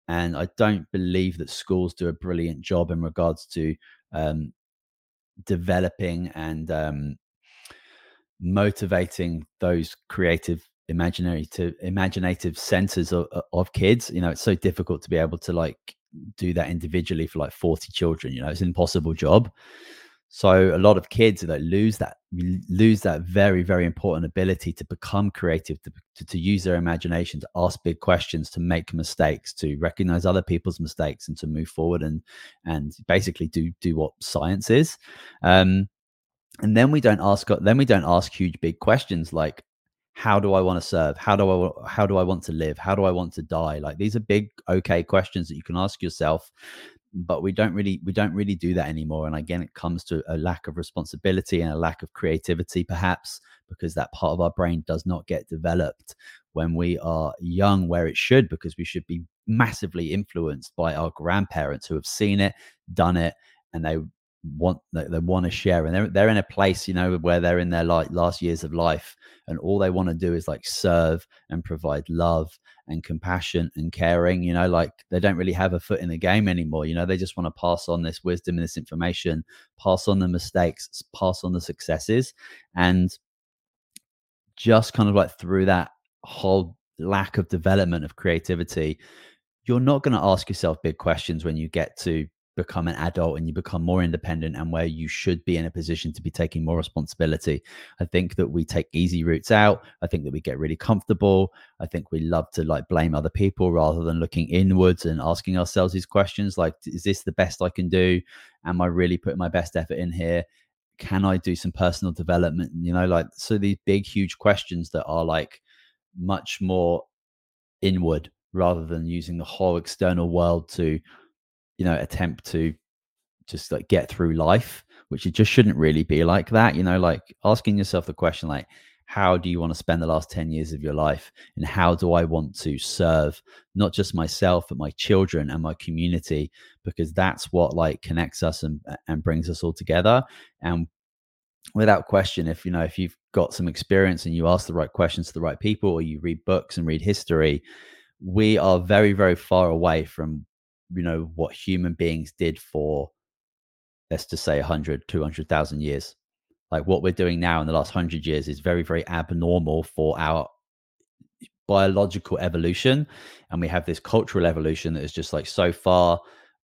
[0.08, 3.74] and i don't believe that schools do a brilliant job in regards to
[4.12, 4.52] um,
[5.44, 7.16] developing and um,
[8.40, 15.02] motivating those creative imaginary to imaginative centers of, of kids you know it's so difficult
[15.02, 15.96] to be able to like
[16.36, 19.50] do that individually for like 40 children you know it's an impossible job.
[20.30, 22.18] So a lot of kids that lose that
[22.68, 27.40] lose that very very important ability to become creative to, to, to, use their imagination
[27.40, 31.68] to ask big questions to make mistakes to recognize other people's mistakes and to move
[31.68, 32.22] forward and
[32.66, 34.98] and basically do do what science is.
[35.42, 35.88] Um
[36.60, 39.62] and then we don't ask then we don't ask huge big questions like
[40.18, 41.16] how do I want to serve?
[41.16, 42.76] How do I how do I want to live?
[42.76, 43.78] How do I want to die?
[43.78, 46.50] Like these are big okay questions that you can ask yourself,
[47.14, 49.28] but we don't really we don't really do that anymore.
[49.28, 53.40] And again, it comes to a lack of responsibility and a lack of creativity, perhaps
[53.68, 56.16] because that part of our brain does not get developed
[56.52, 61.12] when we are young, where it should, because we should be massively influenced by our
[61.14, 62.54] grandparents who have seen it,
[62.92, 63.34] done it,
[63.72, 63.98] and they
[64.56, 67.40] want they, they want to share and they're, they're in a place you know where
[67.40, 69.16] they're in their like last years of life
[69.48, 73.90] and all they want to do is like serve and provide love and compassion and
[73.90, 76.94] caring you know like they don't really have a foot in the game anymore you
[76.94, 79.44] know they just want to pass on this wisdom and this information
[79.78, 82.32] pass on the mistakes pass on the successes
[82.76, 83.18] and
[84.56, 85.90] just kind of like through that
[86.24, 88.98] whole lack of development of creativity
[89.64, 92.26] you're not going to ask yourself big questions when you get to
[92.58, 95.70] become an adult and you become more independent and where you should be in a
[95.70, 97.62] position to be taking more responsibility.
[98.00, 99.84] I think that we take easy routes out.
[100.02, 101.52] I think that we get really comfortable.
[101.78, 105.56] I think we love to like blame other people rather than looking inwards and asking
[105.56, 108.20] ourselves these questions like, is this the best I can do?
[108.64, 110.42] Am I really putting my best effort in here?
[110.98, 112.72] Can I do some personal development?
[112.74, 115.62] You know, like, so these big, huge questions that are like
[116.18, 117.04] much more
[117.80, 120.98] inward rather than using the whole external world to
[121.78, 122.74] you know attempt to
[123.46, 126.98] just like get through life which it just shouldn't really be like that you know
[126.98, 128.66] like asking yourself the question like
[129.08, 131.32] how do you want to spend the last 10 years of your life?
[131.56, 133.40] And how do i want to serve
[133.74, 136.52] not just myself but my children and my community?
[136.84, 140.22] Because that's what like connects us and and brings us all together.
[140.60, 140.88] And
[141.74, 144.92] without question if you know if you've got some experience and you ask the right
[144.92, 147.62] questions to the right people or you read books and read history
[148.24, 150.46] we are very very far away from
[150.94, 153.10] you know what human beings did for
[154.10, 156.14] let's just say 100 200,000 years.
[156.70, 160.18] Like what we're doing now in the last 100 years is very very abnormal for
[160.18, 160.48] our
[161.66, 163.06] biological evolution.
[163.50, 166.20] And we have this cultural evolution that is just like so far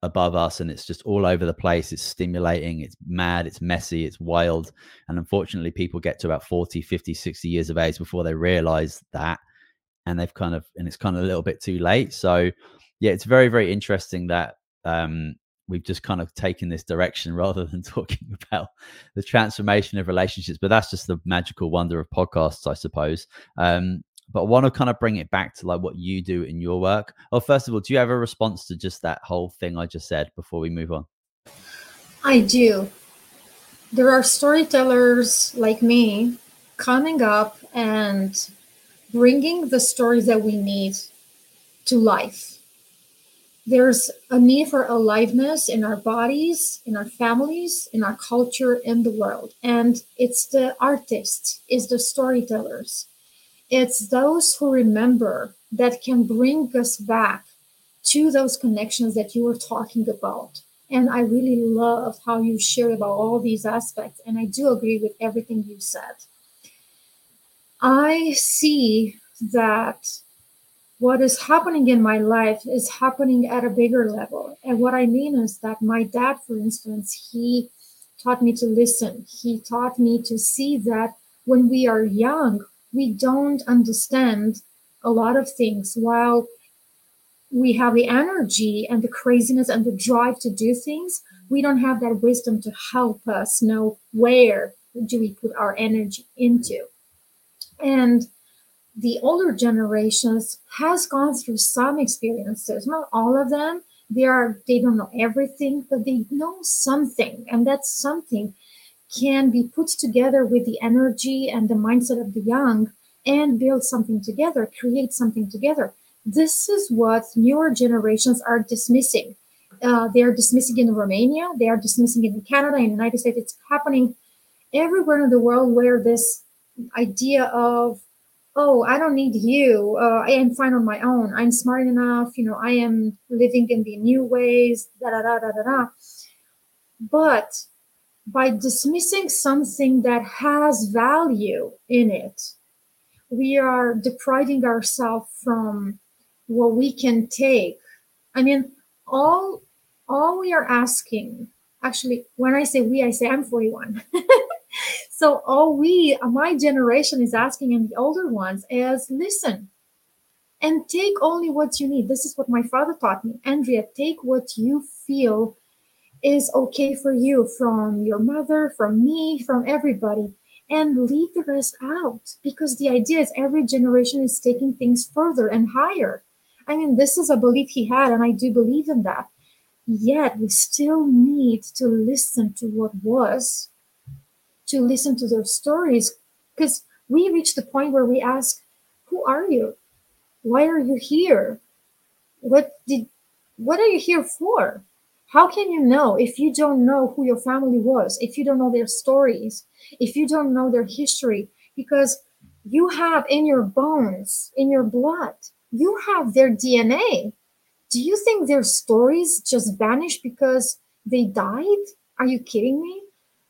[0.03, 1.91] above us and it's just all over the place.
[1.91, 4.71] It's stimulating it's mad it's messy it's wild.
[5.07, 9.03] And unfortunately people get to about 40 50 60 years of age before they realize
[9.13, 9.39] that.
[10.05, 12.13] And they've kind of and it's kind of a little bit too late.
[12.13, 12.51] So
[13.03, 15.35] yeah, it's very very interesting that um,
[15.67, 18.69] we've just kind of taken this direction rather than talking about
[19.13, 20.57] the transformation of relationships.
[20.61, 23.27] But that's just the magical wonder of podcasts, I suppose.
[23.57, 26.43] Um, but I want to kind of bring it back to like what you do
[26.43, 27.13] in your work.
[27.33, 29.85] Oh, first of all, do you have a response to just that whole thing I
[29.85, 31.05] just said before we move on?
[32.23, 32.89] I do.
[33.91, 36.37] There are storytellers like me
[36.77, 38.49] coming up and
[39.11, 40.95] bringing the stories that we need
[41.87, 42.62] to life.
[43.65, 49.03] There's a need for aliveness in our bodies, in our families, in our culture, in
[49.03, 49.53] the world.
[49.63, 53.07] And it's the artists, it's the storytellers
[53.73, 57.45] it's those who remember that can bring us back
[58.03, 60.61] to those connections that you were talking about.
[60.91, 64.21] And I really love how you shared about all these aspects.
[64.27, 66.15] And I do agree with everything you said.
[67.81, 69.15] I see
[69.53, 70.19] that
[71.03, 74.57] what is happening in my life is happening at a bigger level.
[74.63, 77.71] And what I mean is that my dad, for instance, he
[78.23, 79.25] taught me to listen.
[79.27, 81.09] He taught me to see that
[81.43, 82.63] when we are young,
[82.93, 84.61] we don't understand
[85.03, 86.47] a lot of things while
[87.51, 91.79] we have the energy and the craziness and the drive to do things we don't
[91.79, 94.73] have that wisdom to help us know where
[95.05, 96.79] do we put our energy into
[97.83, 98.23] and
[98.95, 104.79] the older generations has gone through some experiences not all of them they are they
[104.79, 108.53] don't know everything but they know something and that something
[109.19, 112.91] can be put together with the energy and the mindset of the young
[113.25, 115.93] and build something together, create something together.
[116.25, 119.35] This is what newer generations are dismissing.
[119.81, 123.37] Uh, they are dismissing in Romania, they are dismissing in Canada, in the United States.
[123.37, 124.15] It's happening
[124.73, 126.43] everywhere in the world where this
[126.97, 128.01] idea of,
[128.55, 132.37] oh, I don't need you, uh, I am fine on my own, I'm smart enough,
[132.37, 135.87] you know, I am living in the new ways, da da da da da da.
[136.99, 137.51] But
[138.27, 142.41] by dismissing something that has value in it,
[143.29, 145.99] we are depriving ourselves from
[146.47, 147.77] what we can take.
[148.35, 148.71] I mean,
[149.07, 149.61] all
[150.07, 151.47] all we are asking,
[151.81, 154.03] actually, when I say we, I say I'm 41.
[155.23, 159.69] so all we, my generation is asking, and the older ones, is listen
[160.59, 162.09] and take only what you need.
[162.09, 163.39] This is what my father taught me.
[163.45, 165.55] Andrea, take what you feel
[166.21, 170.33] is okay for you from your mother, from me, from everybody,
[170.69, 175.47] and leave the rest out because the idea is every generation is taking things further
[175.47, 176.25] and higher.
[176.67, 179.29] I mean, this is a belief he had, and I do believe in that.
[179.87, 183.69] Yet, we still need to listen to what was,
[184.67, 186.13] to listen to their stories,
[186.55, 188.61] because we reach the point where we ask,
[189.05, 189.77] Who are you?
[190.41, 191.61] Why are you here?
[192.39, 193.07] What did
[193.55, 194.83] what are you here for?
[195.27, 198.59] How can you know if you don't know who your family was, if you don't
[198.59, 199.65] know their stories,
[199.99, 201.49] if you don't know their history?
[201.75, 202.19] Because
[202.65, 205.35] you have in your bones, in your blood,
[205.71, 207.33] you have their DNA.
[207.89, 211.85] Do you think their stories just vanished because they died?
[212.19, 213.01] Are you kidding me?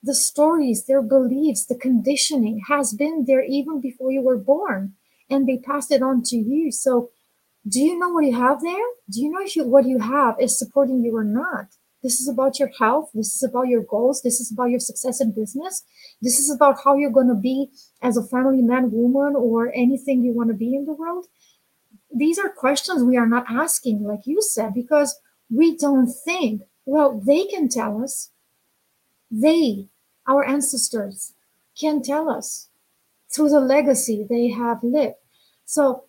[0.03, 4.93] The stories, their beliefs, the conditioning has been there even before you were born,
[5.29, 6.71] and they passed it on to you.
[6.71, 7.09] So
[7.67, 8.85] do you know what you have there?
[9.09, 11.67] Do you know if you, what you have is supporting you or not?
[12.01, 13.11] This is about your health.
[13.13, 14.21] This is about your goals.
[14.21, 15.83] This is about your success in business.
[16.21, 17.69] This is about how you're going to be
[18.01, 21.27] as a family man, woman, or anything you want to be in the world.
[22.13, 25.17] These are questions we are not asking, like you said, because
[25.49, 28.31] we don't think, well, they can tell us.
[29.31, 29.87] They,
[30.27, 31.33] our ancestors,
[31.79, 32.69] can tell us
[33.31, 35.15] through the legacy they have lived.
[35.65, 36.05] So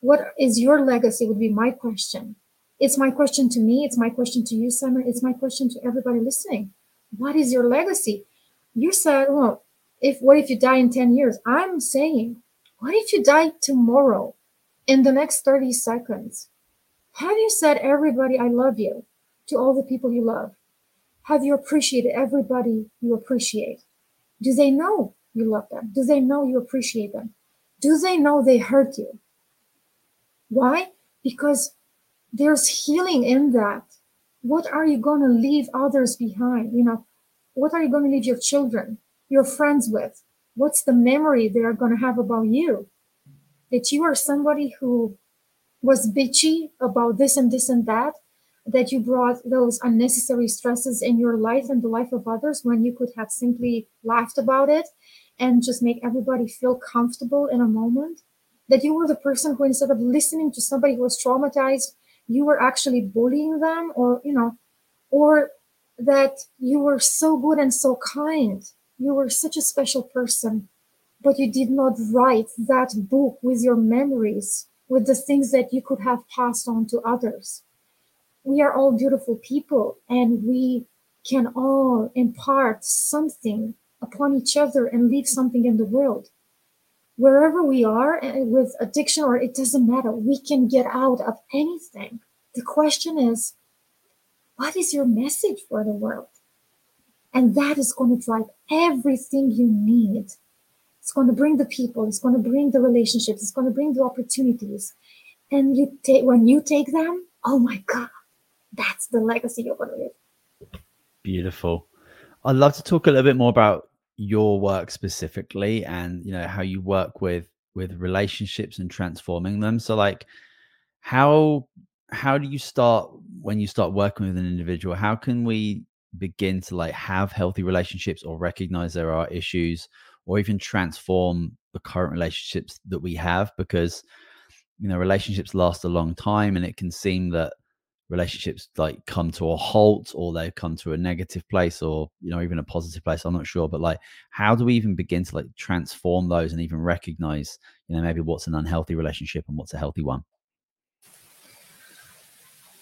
[0.00, 2.36] what is your legacy would be my question.
[2.78, 3.84] It's my question to me.
[3.84, 5.00] It's my question to you, Summer.
[5.00, 6.72] It's my question to everybody listening.
[7.16, 8.26] What is your legacy?
[8.74, 9.64] You said, well,
[10.00, 11.38] if what if you die in 10 years?
[11.44, 12.42] I'm saying,
[12.78, 14.36] what if you die tomorrow
[14.86, 16.48] in the next 30 seconds?
[17.14, 19.04] Have you said everybody I love you
[19.48, 20.52] to all the people you love?
[21.28, 23.80] Have you appreciated everybody you appreciate?
[24.40, 25.92] Do they know you love them?
[25.94, 27.34] Do they know you appreciate them?
[27.82, 29.18] Do they know they hurt you?
[30.48, 30.92] Why?
[31.22, 31.74] Because
[32.32, 33.82] there's healing in that.
[34.40, 36.72] What are you going to leave others behind?
[36.72, 37.06] You know,
[37.52, 38.96] what are you going to leave your children,
[39.28, 40.22] your friends with?
[40.54, 42.88] What's the memory they are going to have about you?
[43.70, 45.18] That you are somebody who
[45.82, 48.14] was bitchy about this and this and that,
[48.72, 52.84] that you brought those unnecessary stresses in your life and the life of others when
[52.84, 54.86] you could have simply laughed about it
[55.38, 58.20] and just make everybody feel comfortable in a moment
[58.68, 61.94] that you were the person who instead of listening to somebody who was traumatized,
[62.26, 64.56] you were actually bullying them or, you know,
[65.10, 65.50] or
[65.98, 68.62] that you were so good and so kind.
[68.98, 70.68] You were such a special person,
[71.22, 75.80] but you did not write that book with your memories, with the things that you
[75.80, 77.62] could have passed on to others.
[78.44, 80.86] We are all beautiful people and we
[81.28, 86.28] can all impart something upon each other and leave something in the world.
[87.16, 91.38] Wherever we are eh, with addiction, or it doesn't matter, we can get out of
[91.52, 92.20] anything.
[92.54, 93.54] The question is,
[94.56, 96.28] what is your message for the world?
[97.34, 100.26] And that is going to drive everything you need.
[101.00, 103.74] It's going to bring the people, it's going to bring the relationships, it's going to
[103.74, 104.94] bring the opportunities.
[105.50, 108.10] And you take when you take them, oh my God,
[108.78, 110.80] that's the legacy you're going to leave.
[111.22, 111.86] Beautiful.
[112.44, 116.46] I'd love to talk a little bit more about your work specifically and you know
[116.46, 119.78] how you work with with relationships and transforming them.
[119.78, 120.24] So like
[121.00, 121.66] how
[122.10, 123.10] how do you start
[123.40, 125.82] when you start working with an individual how can we
[126.16, 129.88] begin to like have healthy relationships or recognize there are issues
[130.26, 134.02] or even transform the current relationships that we have because
[134.80, 137.52] you know relationships last a long time and it can seem that
[138.08, 142.30] relationships like come to a halt or they've come to a negative place or you
[142.30, 143.98] know even a positive place i'm not sure but like
[144.30, 148.20] how do we even begin to like transform those and even recognize you know maybe
[148.20, 150.24] what's an unhealthy relationship and what's a healthy one?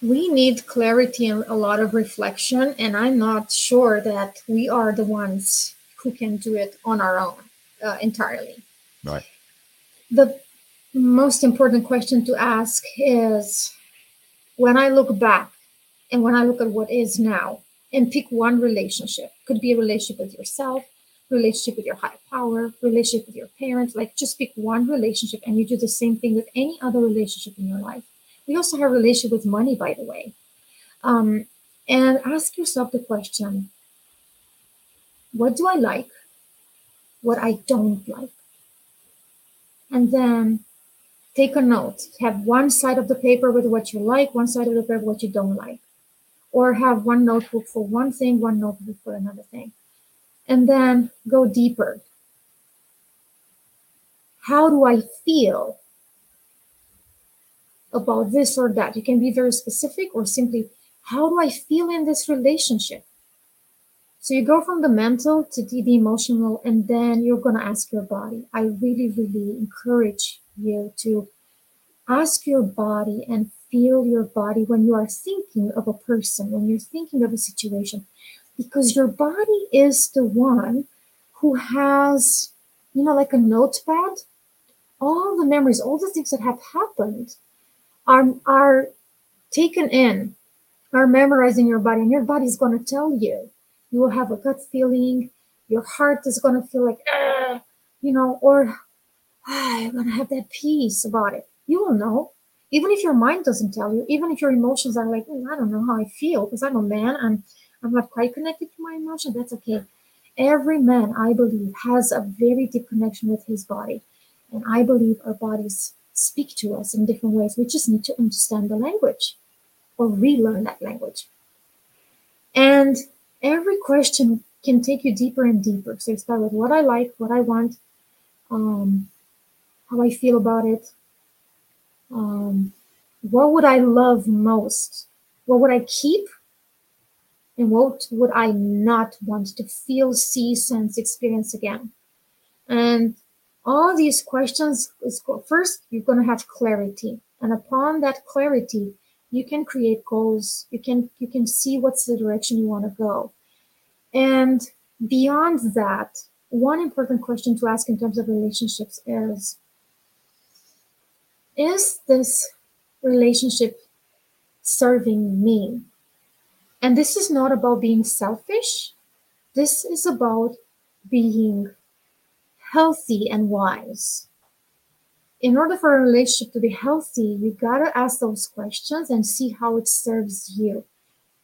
[0.02, 4.92] We need clarity and a lot of reflection and i'm not sure that we are
[4.92, 7.34] the ones who can do it on our own
[7.82, 8.62] uh, entirely.
[9.04, 9.24] Right.
[10.10, 10.38] The
[10.94, 13.72] most important question to ask is
[14.56, 15.50] when i look back
[16.10, 17.60] and when i look at what is now
[17.92, 20.84] and pick one relationship could be a relationship with yourself
[21.30, 25.58] relationship with your higher power relationship with your parents like just pick one relationship and
[25.58, 28.04] you do the same thing with any other relationship in your life
[28.46, 30.32] we also have a relationship with money, by the way.
[31.02, 31.46] Um,
[31.88, 33.70] and ask yourself the question
[35.32, 36.08] what do I like?
[37.20, 38.30] What I don't like?
[39.90, 40.64] And then
[41.36, 42.02] take a note.
[42.20, 45.00] Have one side of the paper with what you like, one side of the paper
[45.00, 45.80] what you don't like.
[46.50, 49.72] Or have one notebook for one thing, one notebook for another thing.
[50.48, 52.00] And then go deeper.
[54.46, 55.78] How do I feel
[57.96, 58.94] about this or that.
[58.96, 60.68] You can be very specific or simply,
[61.02, 63.04] how do I feel in this relationship?
[64.20, 67.92] So you go from the mental to the, emotional, and then you're going to ask
[67.92, 68.46] your body.
[68.52, 71.28] I really, really encourage you to
[72.08, 76.68] ask your body and feel your body when you are thinking of a person, when
[76.68, 78.06] you're thinking of a situation,
[78.56, 80.84] because your body is the one
[81.40, 82.52] who has,
[82.94, 84.18] you know, like a notepad,
[85.00, 87.36] all the memories, all the things that have happened
[88.06, 88.88] are are
[89.50, 90.34] taken in,
[90.92, 93.50] are memorized in your body, and your body is going to tell you.
[93.90, 95.30] You will have a gut feeling.
[95.68, 97.62] Your heart is going to feel like, ah,
[98.02, 98.80] you know, or
[99.48, 101.48] I'm to have that peace about it.
[101.66, 102.32] You will know,
[102.70, 105.56] even if your mind doesn't tell you, even if your emotions are like, mm, I
[105.56, 107.42] don't know how I feel because I'm a man and
[107.82, 109.32] I'm not quite connected to my emotion.
[109.36, 109.84] That's okay.
[110.36, 114.02] Every man, I believe, has a very deep connection with his body.
[114.52, 117.56] And I believe our bodies speak to us in different ways.
[117.56, 119.36] We just need to understand the language
[119.98, 121.28] or relearn that language.
[122.54, 122.96] And
[123.42, 125.96] every question can take you deeper and deeper.
[125.98, 127.76] So you start with what I like, what I want,
[128.50, 129.08] um,
[129.90, 130.90] how I feel about it,
[132.10, 132.72] um,
[133.22, 135.08] what would I love most,
[135.44, 136.26] what would I keep,
[137.58, 141.92] and what would I not want to feel, see, sense, experience again.
[142.68, 143.16] And
[143.64, 147.20] all these questions is first you're going to have clarity.
[147.40, 148.94] And upon that clarity
[149.30, 150.66] you can create goals.
[150.70, 153.32] You can you can see what's the direction you want to go.
[154.14, 154.62] And
[155.06, 156.16] beyond that
[156.48, 159.58] one important question to ask in terms of relationships is
[161.56, 162.48] is this
[163.02, 163.80] relationship
[164.62, 165.82] serving me
[166.82, 168.92] and this is not about being selfish
[169.56, 170.56] this is about
[171.08, 171.70] being
[172.72, 174.28] healthy and wise.
[175.40, 179.50] In order for a relationship to be healthy, you gotta ask those questions and see
[179.50, 180.84] how it serves you.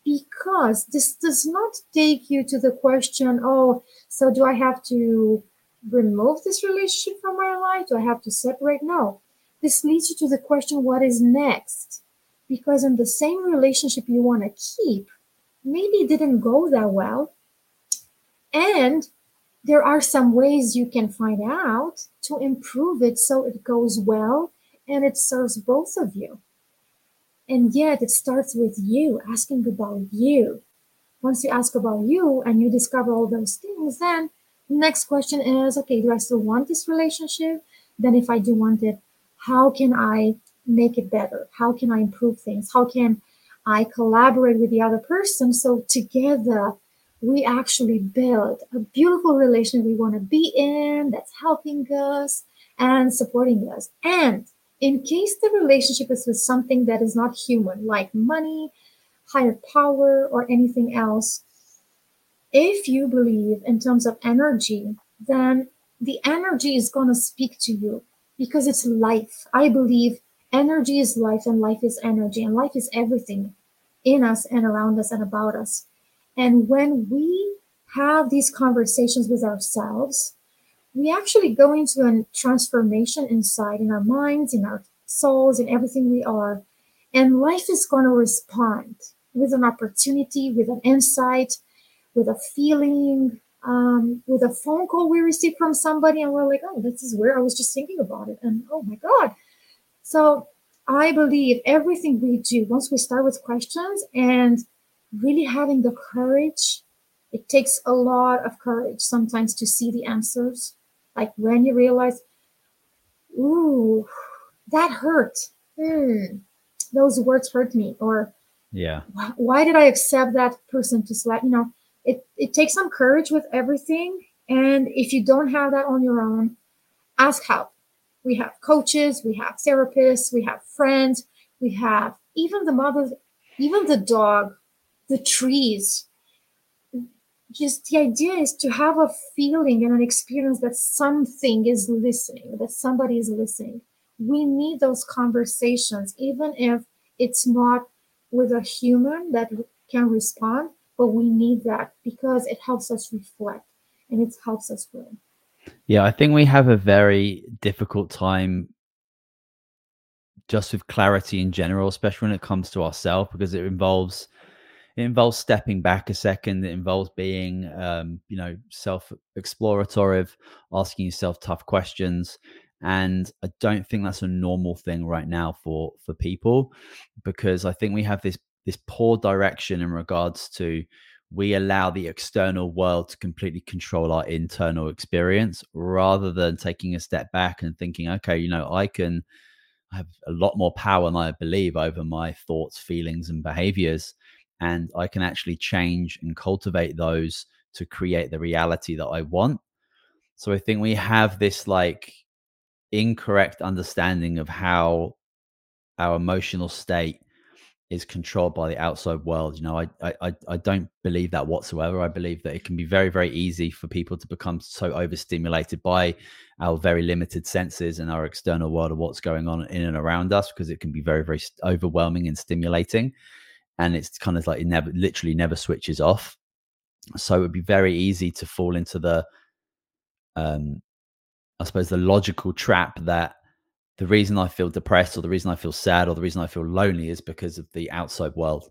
[0.04, 5.42] Because this does not take you to the question, oh, so do I have to
[5.90, 7.86] remove this relationship from my life?
[7.88, 8.82] Do I have to separate?
[8.82, 9.20] No.
[9.62, 12.02] This leads you to the question, what is next?
[12.48, 15.08] Because in the same relationship you want to keep,
[15.64, 17.32] maybe it didn't go that well.
[18.52, 19.08] And
[19.64, 24.52] there are some ways you can find out to improve it so it goes well
[24.88, 26.40] and it serves both of you.
[27.48, 30.62] And yet it starts with you asking about you.
[31.22, 34.30] once you ask about you and you discover all those things, then
[34.68, 37.64] next question is okay, do I still want this relationship?
[37.98, 38.98] Then, if I do want it,
[39.46, 40.36] how can I
[40.66, 41.48] make it better?
[41.58, 42.70] How can I improve things?
[42.72, 43.20] How can
[43.66, 46.74] I collaborate with the other person so together
[47.20, 52.44] we actually build a beautiful relation we want to be in that's helping us
[52.78, 53.90] and supporting us.
[54.02, 54.46] And
[54.80, 58.72] in case the relationship is with something that is not human, like money,
[59.32, 61.44] higher power, or anything else,
[62.52, 65.68] if you believe in terms of energy, then
[66.00, 68.02] the energy is going to speak to you
[68.38, 69.46] because it's life.
[69.52, 70.20] I believe
[70.52, 73.54] energy is life and life is energy and life is everything
[74.04, 75.86] in us and around us and about us.
[76.36, 77.56] And when we
[77.94, 80.34] have these conversations with ourselves,
[80.94, 86.10] we actually go into a transformation inside in our minds, in our souls, in everything
[86.10, 86.62] we are.
[87.14, 88.96] And life is going to respond
[89.34, 91.54] with an opportunity, with an insight,
[92.14, 96.62] with a feeling, um, with a phone call we received from somebody, and we're like,
[96.64, 98.38] oh, this is where I was just thinking about it.
[98.42, 99.34] And oh my God.
[100.02, 100.48] So
[100.88, 104.58] I believe everything we do, once we start with questions and
[105.16, 106.82] really having the courage,
[107.30, 110.74] it takes a lot of courage sometimes to see the answers.
[111.14, 112.20] Like when you realize,
[113.38, 114.06] ooh,
[114.68, 115.38] that hurt.
[115.80, 116.38] Hmm,
[116.92, 117.96] those words hurt me.
[118.00, 118.34] Or
[118.72, 119.02] yeah,
[119.36, 121.42] why did I accept that person to slap?
[121.42, 121.72] You know,
[122.04, 124.20] it, it takes some courage with everything.
[124.48, 126.56] And if you don't have that on your own,
[127.18, 127.72] ask help.
[128.24, 131.26] We have coaches, we have therapists, we have friends,
[131.60, 133.10] we have even the mother,
[133.58, 134.54] even the dog,
[135.08, 136.06] the trees.
[137.50, 142.56] Just the idea is to have a feeling and an experience that something is listening,
[142.58, 143.82] that somebody is listening.
[144.18, 146.84] We need those conversations, even if
[147.18, 147.82] it's not
[148.30, 149.50] with a human that
[149.90, 150.70] can respond,
[151.02, 153.66] but we need that because it helps us reflect
[154.08, 155.10] and it helps us grow.
[155.88, 158.68] Yeah, I think we have a very difficult time
[160.46, 164.28] just with clarity in general, especially when it comes to ourselves, because it involves
[164.96, 166.64] it involves stepping back a second.
[166.64, 170.28] It involves being, um, you know, self-explorative,
[170.72, 172.38] asking yourself tough questions,
[172.80, 176.72] and I don't think that's a normal thing right now for for people,
[177.24, 180.84] because I think we have this this poor direction in regards to
[181.34, 187.00] we allow the external world to completely control our internal experience rather than taking a
[187.00, 189.24] step back and thinking okay you know i can
[189.92, 194.14] have a lot more power than i believe over my thoughts feelings and behaviors
[194.60, 199.60] and i can actually change and cultivate those to create the reality that i want.
[200.36, 202.12] So i think we have this like
[202.90, 205.16] incorrect understanding of how
[205.98, 207.20] our emotional state
[207.92, 209.56] is controlled by the outside world.
[209.56, 212.00] You know, I, I I don't believe that whatsoever.
[212.00, 215.82] I believe that it can be very very easy for people to become so overstimulated
[215.82, 216.14] by
[216.58, 220.32] our very limited senses and our external world of what's going on in and around
[220.32, 223.12] us because it can be very very overwhelming and stimulating,
[223.78, 226.38] and it's kind of like it never literally never switches off.
[227.16, 229.26] So it would be very easy to fall into the,
[230.36, 230.80] um,
[231.58, 233.34] I suppose the logical trap that
[233.98, 236.46] the reason I feel depressed or the reason I feel sad or the reason I
[236.46, 238.70] feel lonely is because of the outside world.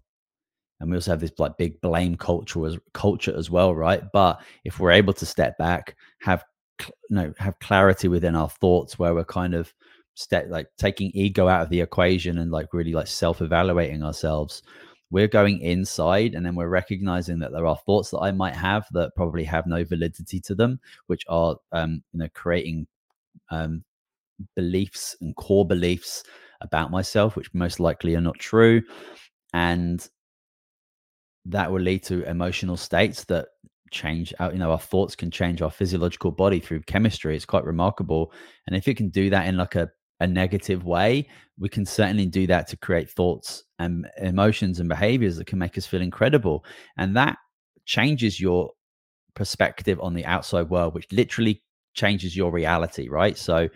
[0.79, 4.01] And we also have this like big blame culture as culture as well, right?
[4.11, 6.43] But if we're able to step back, have
[6.79, 9.71] you know, have clarity within our thoughts where we're kind of
[10.15, 14.63] step like taking ego out of the equation and like really like self-evaluating ourselves,
[15.11, 18.87] we're going inside and then we're recognizing that there are thoughts that I might have
[18.93, 22.87] that probably have no validity to them, which are um, you know, creating
[23.51, 23.83] um,
[24.55, 26.23] beliefs and core beliefs
[26.61, 28.81] about myself, which most likely are not true.
[29.53, 30.07] And
[31.45, 33.47] that will lead to emotional states that
[33.91, 37.65] change out you know our thoughts can change our physiological body through chemistry it's quite
[37.65, 38.31] remarkable
[38.67, 39.89] and if it can do that in like a,
[40.21, 41.27] a negative way
[41.59, 45.77] we can certainly do that to create thoughts and emotions and behaviors that can make
[45.77, 46.63] us feel incredible
[46.97, 47.37] and that
[47.85, 48.71] changes your
[49.35, 51.61] perspective on the outside world which literally
[51.93, 53.67] changes your reality right so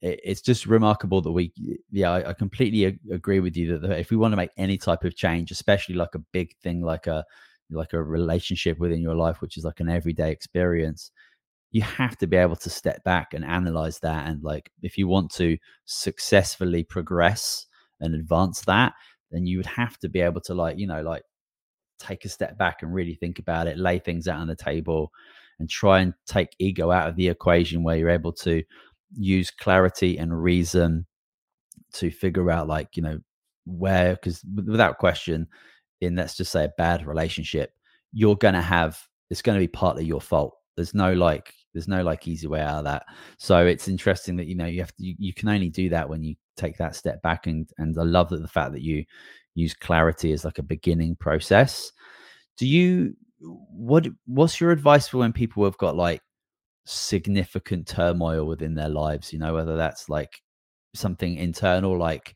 [0.00, 1.52] it's just remarkable that we
[1.90, 5.16] yeah I, completely agree with you that if we want to make any type of
[5.16, 7.24] change especially like a big thing like a
[7.70, 11.10] like a relationship within your life which is like an everyday experience
[11.70, 15.08] you have to be able to step back and analyze that and like if you
[15.08, 17.66] want to successfully progress
[18.00, 18.94] and advance that
[19.32, 21.22] then you would have to be able to like you know like
[21.98, 25.10] take a step back and really think about it lay things out on the table
[25.58, 28.62] and try and take ego out of the equation where you're able to
[29.14, 31.06] use clarity and reason
[31.92, 33.18] to figure out like you know
[33.64, 35.46] where because without question
[36.00, 37.72] in let's just say a bad relationship
[38.12, 38.98] you're going to have
[39.30, 40.54] it's going to be partly your fault.
[40.76, 43.04] There's no like there's no like easy way out of that.
[43.38, 46.08] So it's interesting that you know you have to you, you can only do that
[46.08, 49.04] when you take that step back and and i love that the fact that you
[49.54, 51.92] use clarity as like a beginning process.
[52.56, 56.22] Do you what what's your advice for when people have got like
[56.88, 60.40] significant turmoil within their lives you know whether that's like
[60.94, 62.34] something internal like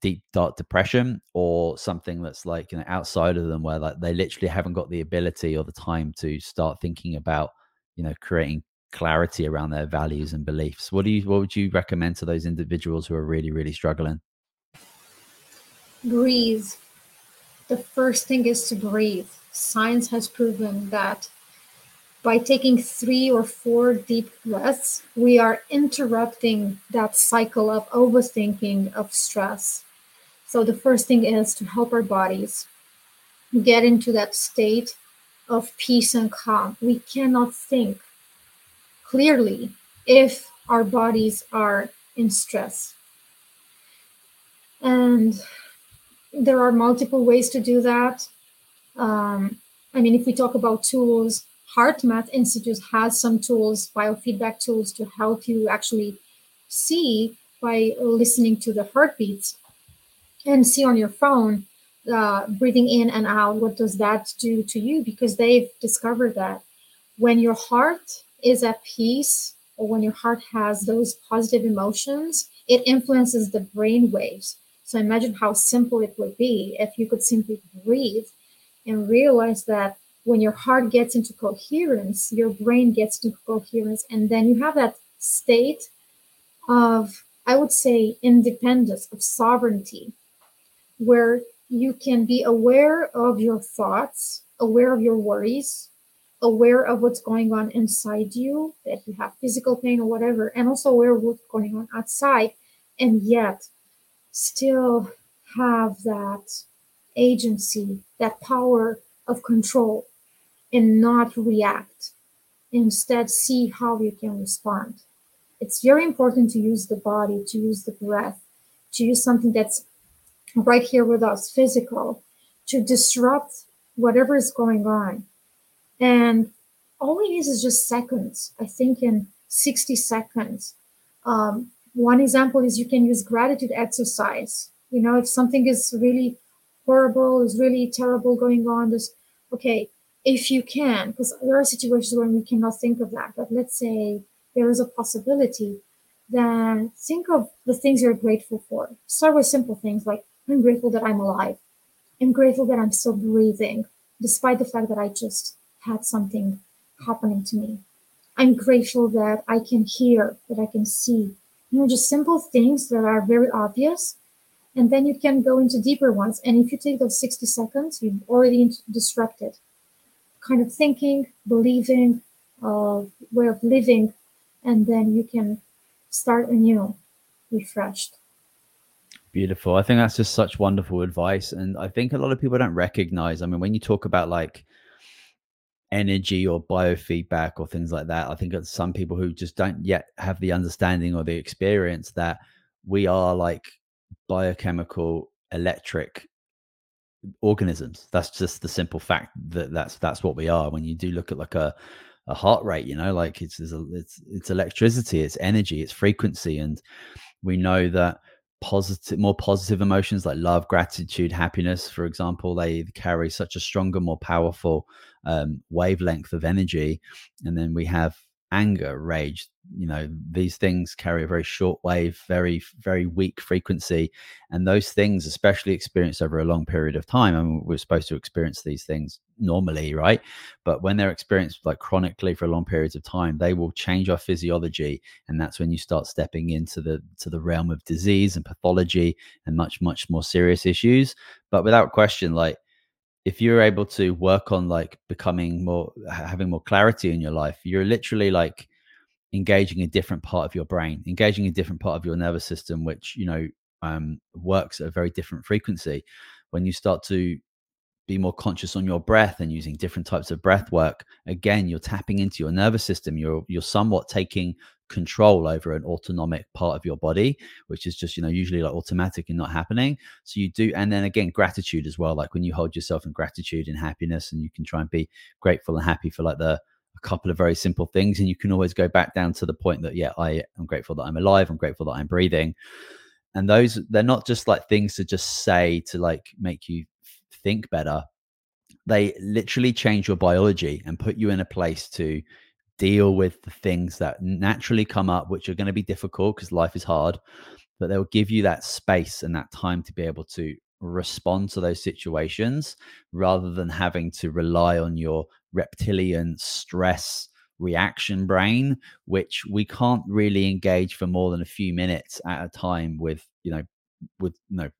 [0.00, 4.12] deep dark depression or something that's like you know outside of them where like they
[4.12, 7.50] literally haven't got the ability or the time to start thinking about
[7.94, 10.90] you know creating clarity around their values and beliefs.
[10.90, 14.20] What do you what would you recommend to those individuals who are really really struggling?
[16.04, 16.68] Breathe.
[17.68, 19.28] The first thing is to breathe.
[19.50, 21.28] Science has proven that
[22.26, 29.14] by taking three or four deep breaths, we are interrupting that cycle of overthinking of
[29.14, 29.84] stress.
[30.44, 32.66] So, the first thing is to help our bodies
[33.62, 34.96] get into that state
[35.48, 36.76] of peace and calm.
[36.80, 38.00] We cannot think
[39.04, 39.70] clearly
[40.04, 42.96] if our bodies are in stress.
[44.82, 45.40] And
[46.32, 48.26] there are multiple ways to do that.
[48.96, 49.58] Um,
[49.94, 51.44] I mean, if we talk about tools,
[51.74, 56.18] HeartMath Institute has some tools, biofeedback tools, to help you actually
[56.68, 59.56] see by listening to the heartbeats
[60.44, 61.64] and see on your phone
[62.12, 65.02] uh, breathing in and out what does that do to you?
[65.02, 66.62] Because they've discovered that
[67.18, 72.82] when your heart is at peace or when your heart has those positive emotions it
[72.86, 74.56] influences the brain waves.
[74.84, 78.26] So imagine how simple it would be if you could simply breathe
[78.86, 84.28] and realize that when your heart gets into coherence, your brain gets into coherence, and
[84.28, 85.84] then you have that state
[86.68, 90.14] of, I would say, independence, of sovereignty,
[90.98, 95.90] where you can be aware of your thoughts, aware of your worries,
[96.42, 100.66] aware of what's going on inside you, that you have physical pain or whatever, and
[100.66, 102.50] also aware of what's going on outside,
[102.98, 103.68] and yet
[104.32, 105.08] still
[105.56, 106.64] have that
[107.14, 108.98] agency, that power
[109.28, 110.04] of control
[110.76, 112.10] and not react.
[112.72, 114.94] Instead, see how you can respond.
[115.60, 118.42] It's very important to use the body, to use the breath,
[118.92, 119.86] to use something that's
[120.54, 122.22] right here with us, physical,
[122.66, 123.64] to disrupt
[123.94, 125.24] whatever is going on.
[125.98, 126.52] And
[127.00, 128.52] all it is is just seconds.
[128.60, 130.74] I think in 60 seconds.
[131.24, 134.70] Um, one example is you can use gratitude exercise.
[134.90, 136.36] You know, if something is really
[136.84, 139.14] horrible, is really terrible going on, just
[139.52, 139.88] okay,
[140.26, 143.78] if you can, because there are situations when we cannot think of that, but let's
[143.78, 144.22] say
[144.56, 145.78] there is a possibility,
[146.28, 148.90] then think of the things you're grateful for.
[149.06, 151.58] Start with simple things like, I'm grateful that I'm alive.
[152.20, 153.84] I'm grateful that I'm still breathing,
[154.20, 156.58] despite the fact that I just had something
[157.06, 157.78] happening to me.
[158.36, 161.36] I'm grateful that I can hear, that I can see.
[161.70, 164.16] You know, just simple things that are very obvious.
[164.74, 166.40] And then you can go into deeper ones.
[166.44, 169.58] And if you take those 60 seconds, you've already disrupted
[170.46, 172.22] kind of thinking, believing,
[172.62, 174.12] uh, way of living,
[174.64, 175.60] and then you can
[176.10, 176.94] start anew,
[177.50, 178.16] refreshed.
[179.32, 179.74] Beautiful.
[179.74, 181.52] I think that's just such wonderful advice.
[181.52, 183.42] And I think a lot of people don't recognize.
[183.42, 184.64] I mean, when you talk about like
[185.92, 189.84] energy or biofeedback or things like that, I think it's some people who just don't
[189.84, 192.38] yet have the understanding or the experience that
[192.86, 193.66] we are like
[194.26, 196.26] biochemical electric
[197.40, 198.08] organisms.
[198.12, 200.70] That's just the simple fact that that's that's what we are.
[200.70, 201.74] When you do look at like a
[202.28, 206.82] a heart rate, you know, like it's it's it's, electricity, it's energy, it's frequency, and
[207.42, 208.20] we know that
[208.62, 214.00] positive more positive emotions like love gratitude happiness for example they carry such a stronger
[214.00, 214.88] more powerful
[215.26, 216.98] um, wavelength of energy
[217.44, 218.16] and then we have
[218.52, 219.48] anger, rage.
[219.76, 224.12] You know, these things carry a very short wave, very, very weak frequency.
[224.50, 228.06] And those things, especially experienced over a long period of time, I mean, we're supposed
[228.08, 230.20] to experience these things normally, right?
[230.64, 234.18] But when they're experienced like chronically for long periods of time, they will change our
[234.18, 235.02] physiology.
[235.28, 239.16] And that's when you start stepping into the to the realm of disease and pathology
[239.46, 241.16] and much, much more serious issues.
[241.50, 242.56] But without question, like
[243.26, 247.58] if you're able to work on like becoming more having more clarity in your life
[247.64, 248.68] you're literally like
[249.34, 252.84] engaging a different part of your brain engaging a different part of your nervous system
[252.84, 253.46] which you know
[253.82, 256.04] um, works at a very different frequency.
[256.50, 257.38] When you start to
[258.06, 261.80] be more conscious on your breath and using different types of breath work again you're
[261.80, 264.54] tapping into your nervous system you're you're somewhat taking
[264.88, 268.72] control over an autonomic part of your body which is just you know usually like
[268.72, 269.98] automatic and not happening.
[270.24, 273.12] So you do and then again gratitude as well like when you hold yourself in
[273.12, 275.08] gratitude and happiness and you can try and be
[275.40, 276.60] grateful and happy for like the
[276.96, 279.52] a couple of very simple things and you can always go back down to the
[279.52, 282.54] point that yeah i am grateful that i'm alive i'm grateful that i'm breathing.
[283.36, 286.86] And those they're not just like things to just say to like make you
[287.44, 288.02] think better.
[288.86, 292.22] They literally change your biology and put you in a place to
[292.78, 296.52] deal with the things that naturally come up, which are going to be difficult because
[296.52, 297.18] life is hard,
[297.78, 301.60] but they'll give you that space and that time to be able to respond to
[301.60, 302.76] those situations
[303.12, 310.50] rather than having to rely on your reptilian stress reaction brain which we can't really
[310.50, 313.62] engage for more than a few minutes at a time with you know
[314.20, 314.70] with you know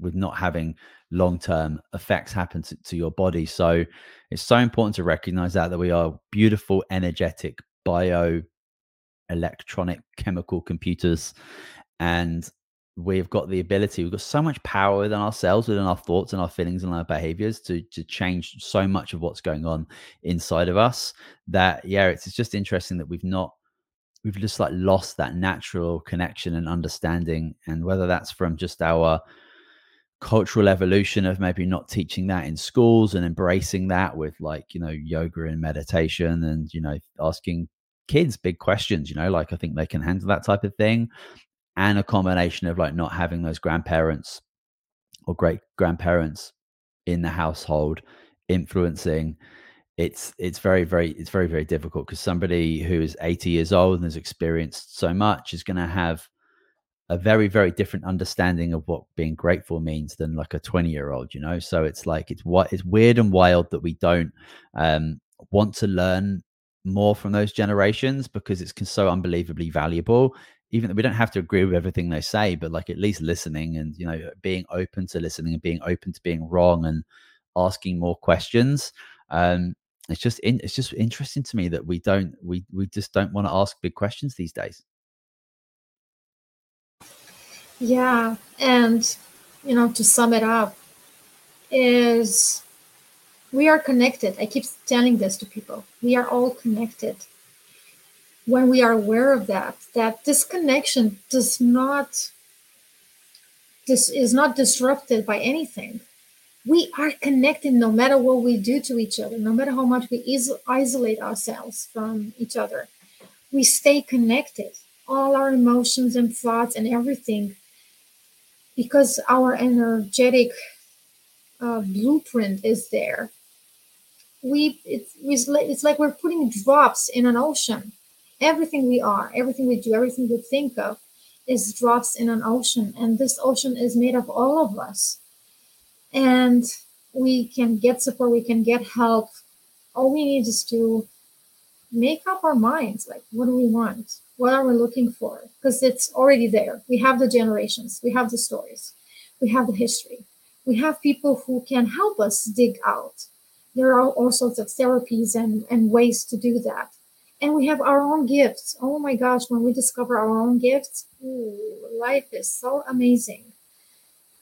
[0.00, 0.74] with not having
[1.10, 3.46] long term effects happen to, to, your body.
[3.46, 3.84] So
[4.30, 8.42] it's so important to recognize that that we are beautiful, energetic, bio
[9.30, 11.34] electronic chemical computers
[12.00, 12.50] and
[12.96, 16.40] we've got the ability we've got so much power within ourselves within our thoughts and
[16.40, 19.86] our feelings and our behaviors to to change so much of what's going on
[20.22, 21.12] inside of us
[21.48, 23.52] that yeah it's, it's just interesting that we've not
[24.22, 29.20] we've just like lost that natural connection and understanding and whether that's from just our
[30.24, 34.80] cultural evolution of maybe not teaching that in schools and embracing that with like you
[34.80, 37.68] know yoga and meditation and you know asking
[38.08, 41.08] kids big questions you know like i think they can handle that type of thing.
[41.76, 44.40] And a combination of like not having those grandparents
[45.26, 46.52] or great grandparents
[47.04, 48.00] in the household
[48.48, 49.36] influencing
[49.98, 53.96] it's it's very very it's very very difficult because somebody who is 80 years old
[53.96, 56.26] and has experienced so much is going to have
[57.10, 61.12] a very very different understanding of what being grateful means than like a 20 year
[61.12, 61.58] old you know?
[61.58, 64.32] So it's like it's what it's weird and wild that we don't
[64.74, 66.42] um want to learn
[66.84, 70.34] more from those generations because it's so unbelievably valuable.
[70.70, 73.20] Even though we don't have to agree with everything they say but like at least
[73.20, 77.04] listening and you know being open to listening and being open to being wrong and
[77.56, 78.92] asking more questions
[79.30, 79.74] um
[80.08, 83.32] it's just in, it's just interesting to me that we don't we we just don't
[83.32, 84.82] want to ask big questions these days
[87.84, 89.16] yeah, and
[89.62, 90.76] you know, to sum it up,
[91.70, 92.62] is
[93.52, 94.36] we are connected.
[94.40, 95.84] I keep telling this to people.
[96.02, 97.16] We are all connected.
[98.46, 102.30] When we are aware of that, that this connection does not
[103.86, 106.00] this is not disrupted by anything.
[106.66, 110.08] We are connected no matter what we do to each other, no matter how much
[110.10, 112.88] we is- isolate ourselves from each other.
[113.52, 114.72] We stay connected.
[115.06, 117.56] All our emotions and thoughts and everything
[118.76, 120.50] because our energetic
[121.60, 123.30] uh, blueprint is there.
[124.42, 127.92] We it's, it's like we're putting drops in an ocean.
[128.40, 130.98] Everything we are everything we do everything we think of
[131.46, 135.18] is drops in an ocean and this ocean is made of all of us.
[136.12, 136.64] And
[137.12, 139.30] we can get support we can get help.
[139.94, 141.08] All we need is to
[141.92, 145.42] make up our minds like what do we want what are we looking for?
[145.56, 146.82] Because it's already there.
[146.88, 148.94] We have the generations, we have the stories,
[149.40, 150.26] we have the history,
[150.64, 153.26] we have people who can help us dig out.
[153.74, 156.92] There are all sorts of therapies and, and ways to do that.
[157.40, 158.76] And we have our own gifts.
[158.80, 161.58] Oh my gosh, when we discover our own gifts, ooh,
[162.00, 163.52] life is so amazing.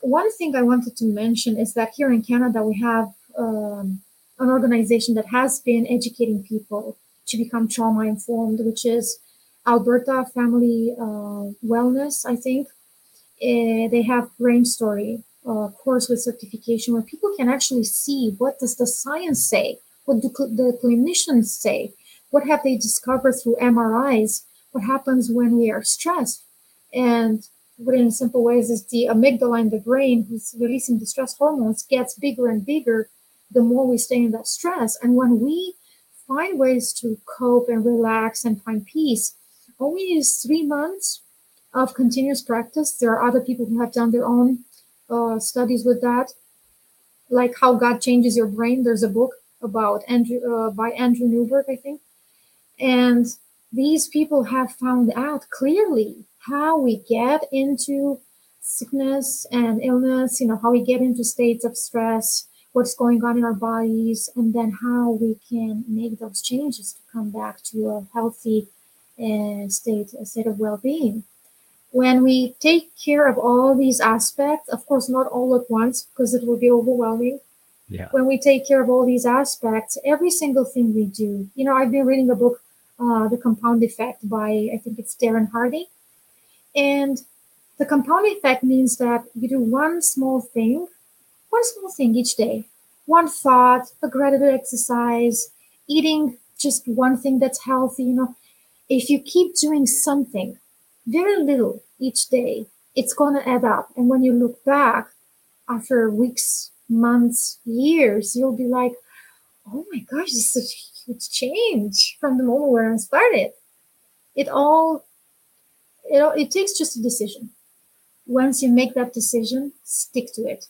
[0.01, 4.03] One thing I wanted to mention is that here in Canada, we have um,
[4.39, 9.19] an organization that has been educating people to become trauma informed, which is
[9.67, 12.69] Alberta Family uh, Wellness, I think.
[13.43, 18.59] Uh, they have brain story uh, course with certification where people can actually see what
[18.61, 21.93] does the science say, what do cl- the clinicians say,
[22.31, 26.45] what have they discovered through MRIs, what happens when we are stressed,
[26.95, 27.49] and
[27.85, 31.83] put in simple ways is the amygdala in the brain, who's releasing the stress hormones,
[31.83, 33.11] gets bigger and bigger
[33.51, 34.97] the more we stay in that stress.
[35.03, 35.75] And when we
[36.27, 39.35] find ways to cope and relax and find peace,
[39.91, 41.23] is three months
[41.75, 42.93] of continuous practice.
[42.93, 44.61] There are other people who have done their own
[45.09, 46.33] uh, studies with that,
[47.31, 48.85] like how God changes your brain.
[48.85, 52.01] There's a book about Andrew uh, by Andrew Newberg, I think,
[52.79, 53.27] and
[53.73, 58.21] these people have found out clearly how we get into
[58.61, 60.41] sickness and illness.
[60.41, 64.29] You know how we get into states of stress, what's going on in our bodies,
[64.37, 68.69] and then how we can make those changes to come back to a healthy
[69.69, 71.25] state, a state of well-being.
[71.91, 76.35] When we take care of all these aspects, of course, not all at once because
[76.35, 77.41] it will be overwhelming.
[77.89, 78.09] Yeah.
[78.13, 81.77] When we take care of all these aspects, every single thing we do, you know,
[81.77, 82.63] I've been reading a book
[82.99, 85.89] uh, The Compound Effect by, I think it's Darren Hardy.
[86.75, 87.21] And
[87.79, 90.87] the compound effect means that you do one small thing,
[91.51, 92.65] one small thing each day,
[93.07, 95.51] one thought, a gratitude exercise,
[95.89, 98.05] eating just one thing that's healthy.
[98.05, 98.37] You know,
[98.97, 100.59] if you keep doing something
[101.07, 103.89] very little each day, it's going to add up.
[103.97, 105.09] And when you look back
[105.67, 108.93] after weeks, months, years, you'll be like,
[109.67, 113.53] oh my gosh, this is a huge change from the moment where I started.
[114.37, 115.07] It all,
[116.05, 117.51] it, all, it takes just a decision.
[118.27, 120.67] Once you make that decision, stick to it.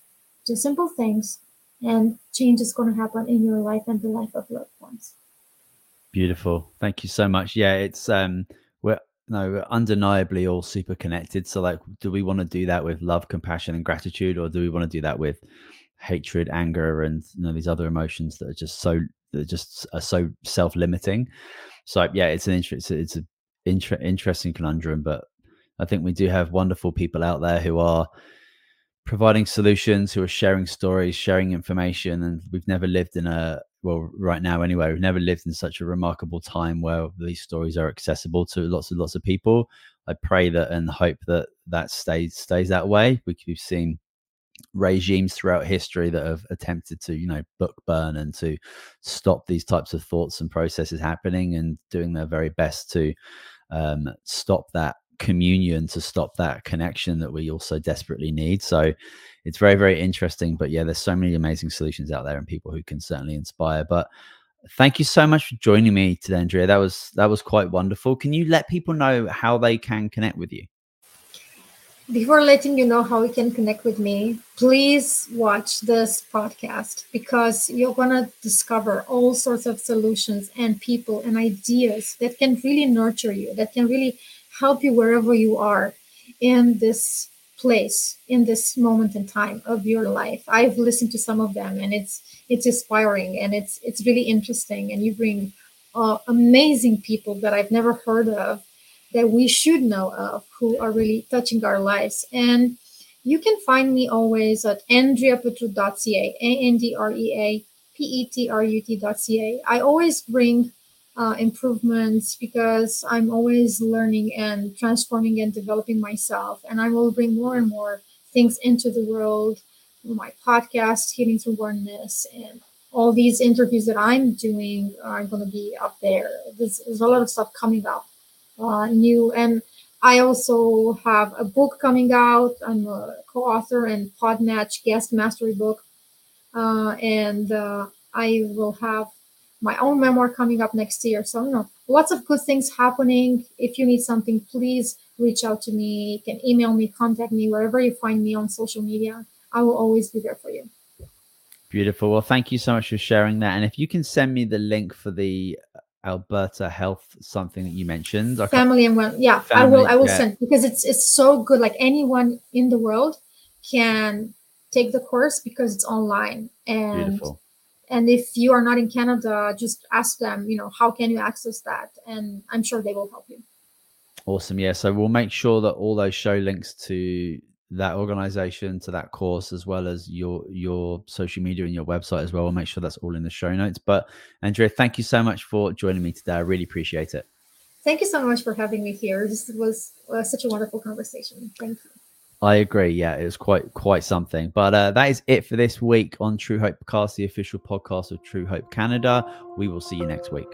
[0.46, 1.40] Do simple things,
[1.82, 5.14] and change is going to happen in your life and the life of loved ones.
[6.12, 6.70] Beautiful.
[6.78, 7.56] Thank you so much.
[7.56, 8.46] Yeah, it's um
[8.82, 8.98] we're
[9.28, 11.46] no, we're undeniably all super connected.
[11.46, 14.60] So like do we want to do that with love, compassion and gratitude or do
[14.60, 15.42] we want to do that with
[16.00, 19.00] hatred, anger and you know these other emotions that are just so
[19.32, 21.28] that just are so self-limiting.
[21.86, 23.26] So yeah, it's an interest it's an
[23.64, 25.24] inter- interesting conundrum, but
[25.78, 28.06] I think we do have wonderful people out there who are
[29.06, 34.10] providing solutions, who are sharing stories, sharing information, and we've never lived in a well,
[34.16, 37.88] right now anyway, we've never lived in such a remarkable time where these stories are
[37.88, 39.68] accessible to lots and lots of people.
[40.06, 43.20] I pray that and hope that that stays stays that way.
[43.26, 43.98] We, we've seen
[44.74, 48.56] regimes throughout history that have attempted to, you know, book burn and to
[49.00, 53.14] stop these types of thoughts and processes happening, and doing their very best to
[53.70, 58.60] um, stop that communion to stop that connection that we also desperately need.
[58.60, 58.92] So
[59.44, 60.56] it's very, very interesting.
[60.56, 63.84] But yeah, there's so many amazing solutions out there and people who can certainly inspire.
[63.84, 64.08] But
[64.70, 66.66] thank you so much for joining me today, Andrea.
[66.66, 68.16] That was that was quite wonderful.
[68.16, 70.66] Can you let people know how they can connect with you?
[72.10, 77.70] Before letting you know how you can connect with me, please watch this podcast because
[77.70, 82.86] you're going to discover all sorts of solutions and people and ideas that can really
[82.86, 84.18] nurture you, that can really
[84.58, 85.94] help you wherever you are
[86.40, 87.28] in this
[87.62, 90.42] place in this moment in time of your life.
[90.48, 92.14] I've listened to some of them and it's
[92.52, 94.92] it's inspiring and it's it's really interesting.
[94.92, 95.52] And you bring
[95.94, 98.62] uh, amazing people that i've never heard of
[99.12, 102.24] that we should know of who are really touching our lives.
[102.32, 102.78] And
[103.24, 110.72] you can find me always at andreapetrut.ca a-n-d-r-e-a p-e-t-r-u-t.ca i always bring
[111.16, 116.62] uh, improvements because I'm always learning and transforming and developing myself.
[116.68, 118.02] And I will bring more and more
[118.32, 119.58] things into the world.
[120.04, 122.60] My podcast, Healing Through Oneness, and
[122.90, 126.30] all these interviews that I'm doing are going to be up there.
[126.58, 128.06] There's, there's a lot of stuff coming up
[128.58, 129.32] uh, new.
[129.32, 129.62] And
[130.02, 132.56] I also have a book coming out.
[132.66, 135.84] I'm a co author and Podmatch guest mastery book.
[136.54, 139.06] Uh, and uh, I will have
[139.62, 141.24] my own memoir coming up next year.
[141.24, 143.46] So, you know, lots of good things happening.
[143.58, 146.20] If you need something, please reach out to me.
[146.26, 149.24] You can email me, contact me, wherever you find me on social media.
[149.52, 150.68] I will always be there for you.
[151.68, 152.10] Beautiful.
[152.10, 153.54] Well, thank you so much for sharing that.
[153.54, 155.58] And if you can send me the link for the
[156.04, 159.86] Alberta Health something that you mentioned, family and well, yeah, family, I will.
[159.86, 160.16] I will yeah.
[160.16, 161.60] send because it's it's so good.
[161.60, 163.16] Like anyone in the world
[163.70, 164.34] can
[164.72, 167.40] take the course because it's online and Beautiful
[167.92, 171.18] and if you are not in canada just ask them you know how can you
[171.18, 171.90] access that?
[172.06, 173.42] And i'm sure they will help you.
[174.26, 174.58] Awesome.
[174.58, 177.40] Yeah so we'll make sure that all those show links to
[177.72, 182.22] that organization to that course as well as your your social media and your website
[182.22, 183.78] as well we'll make sure that's all in the show notes.
[183.78, 184.08] But
[184.42, 186.34] andrea thank you so much for joining me today.
[186.34, 187.26] I really appreciate it.
[187.84, 189.26] Thank you so much for having me here.
[189.26, 191.50] This was uh, such a wonderful conversation.
[191.58, 192.01] Thank you
[192.42, 192.90] I agree.
[192.90, 194.50] Yeah, it was quite quite something.
[194.50, 198.10] But uh, that is it for this week on True Hope Podcast, the official podcast
[198.10, 199.24] of True Hope Canada.
[199.56, 200.48] We will see you next week.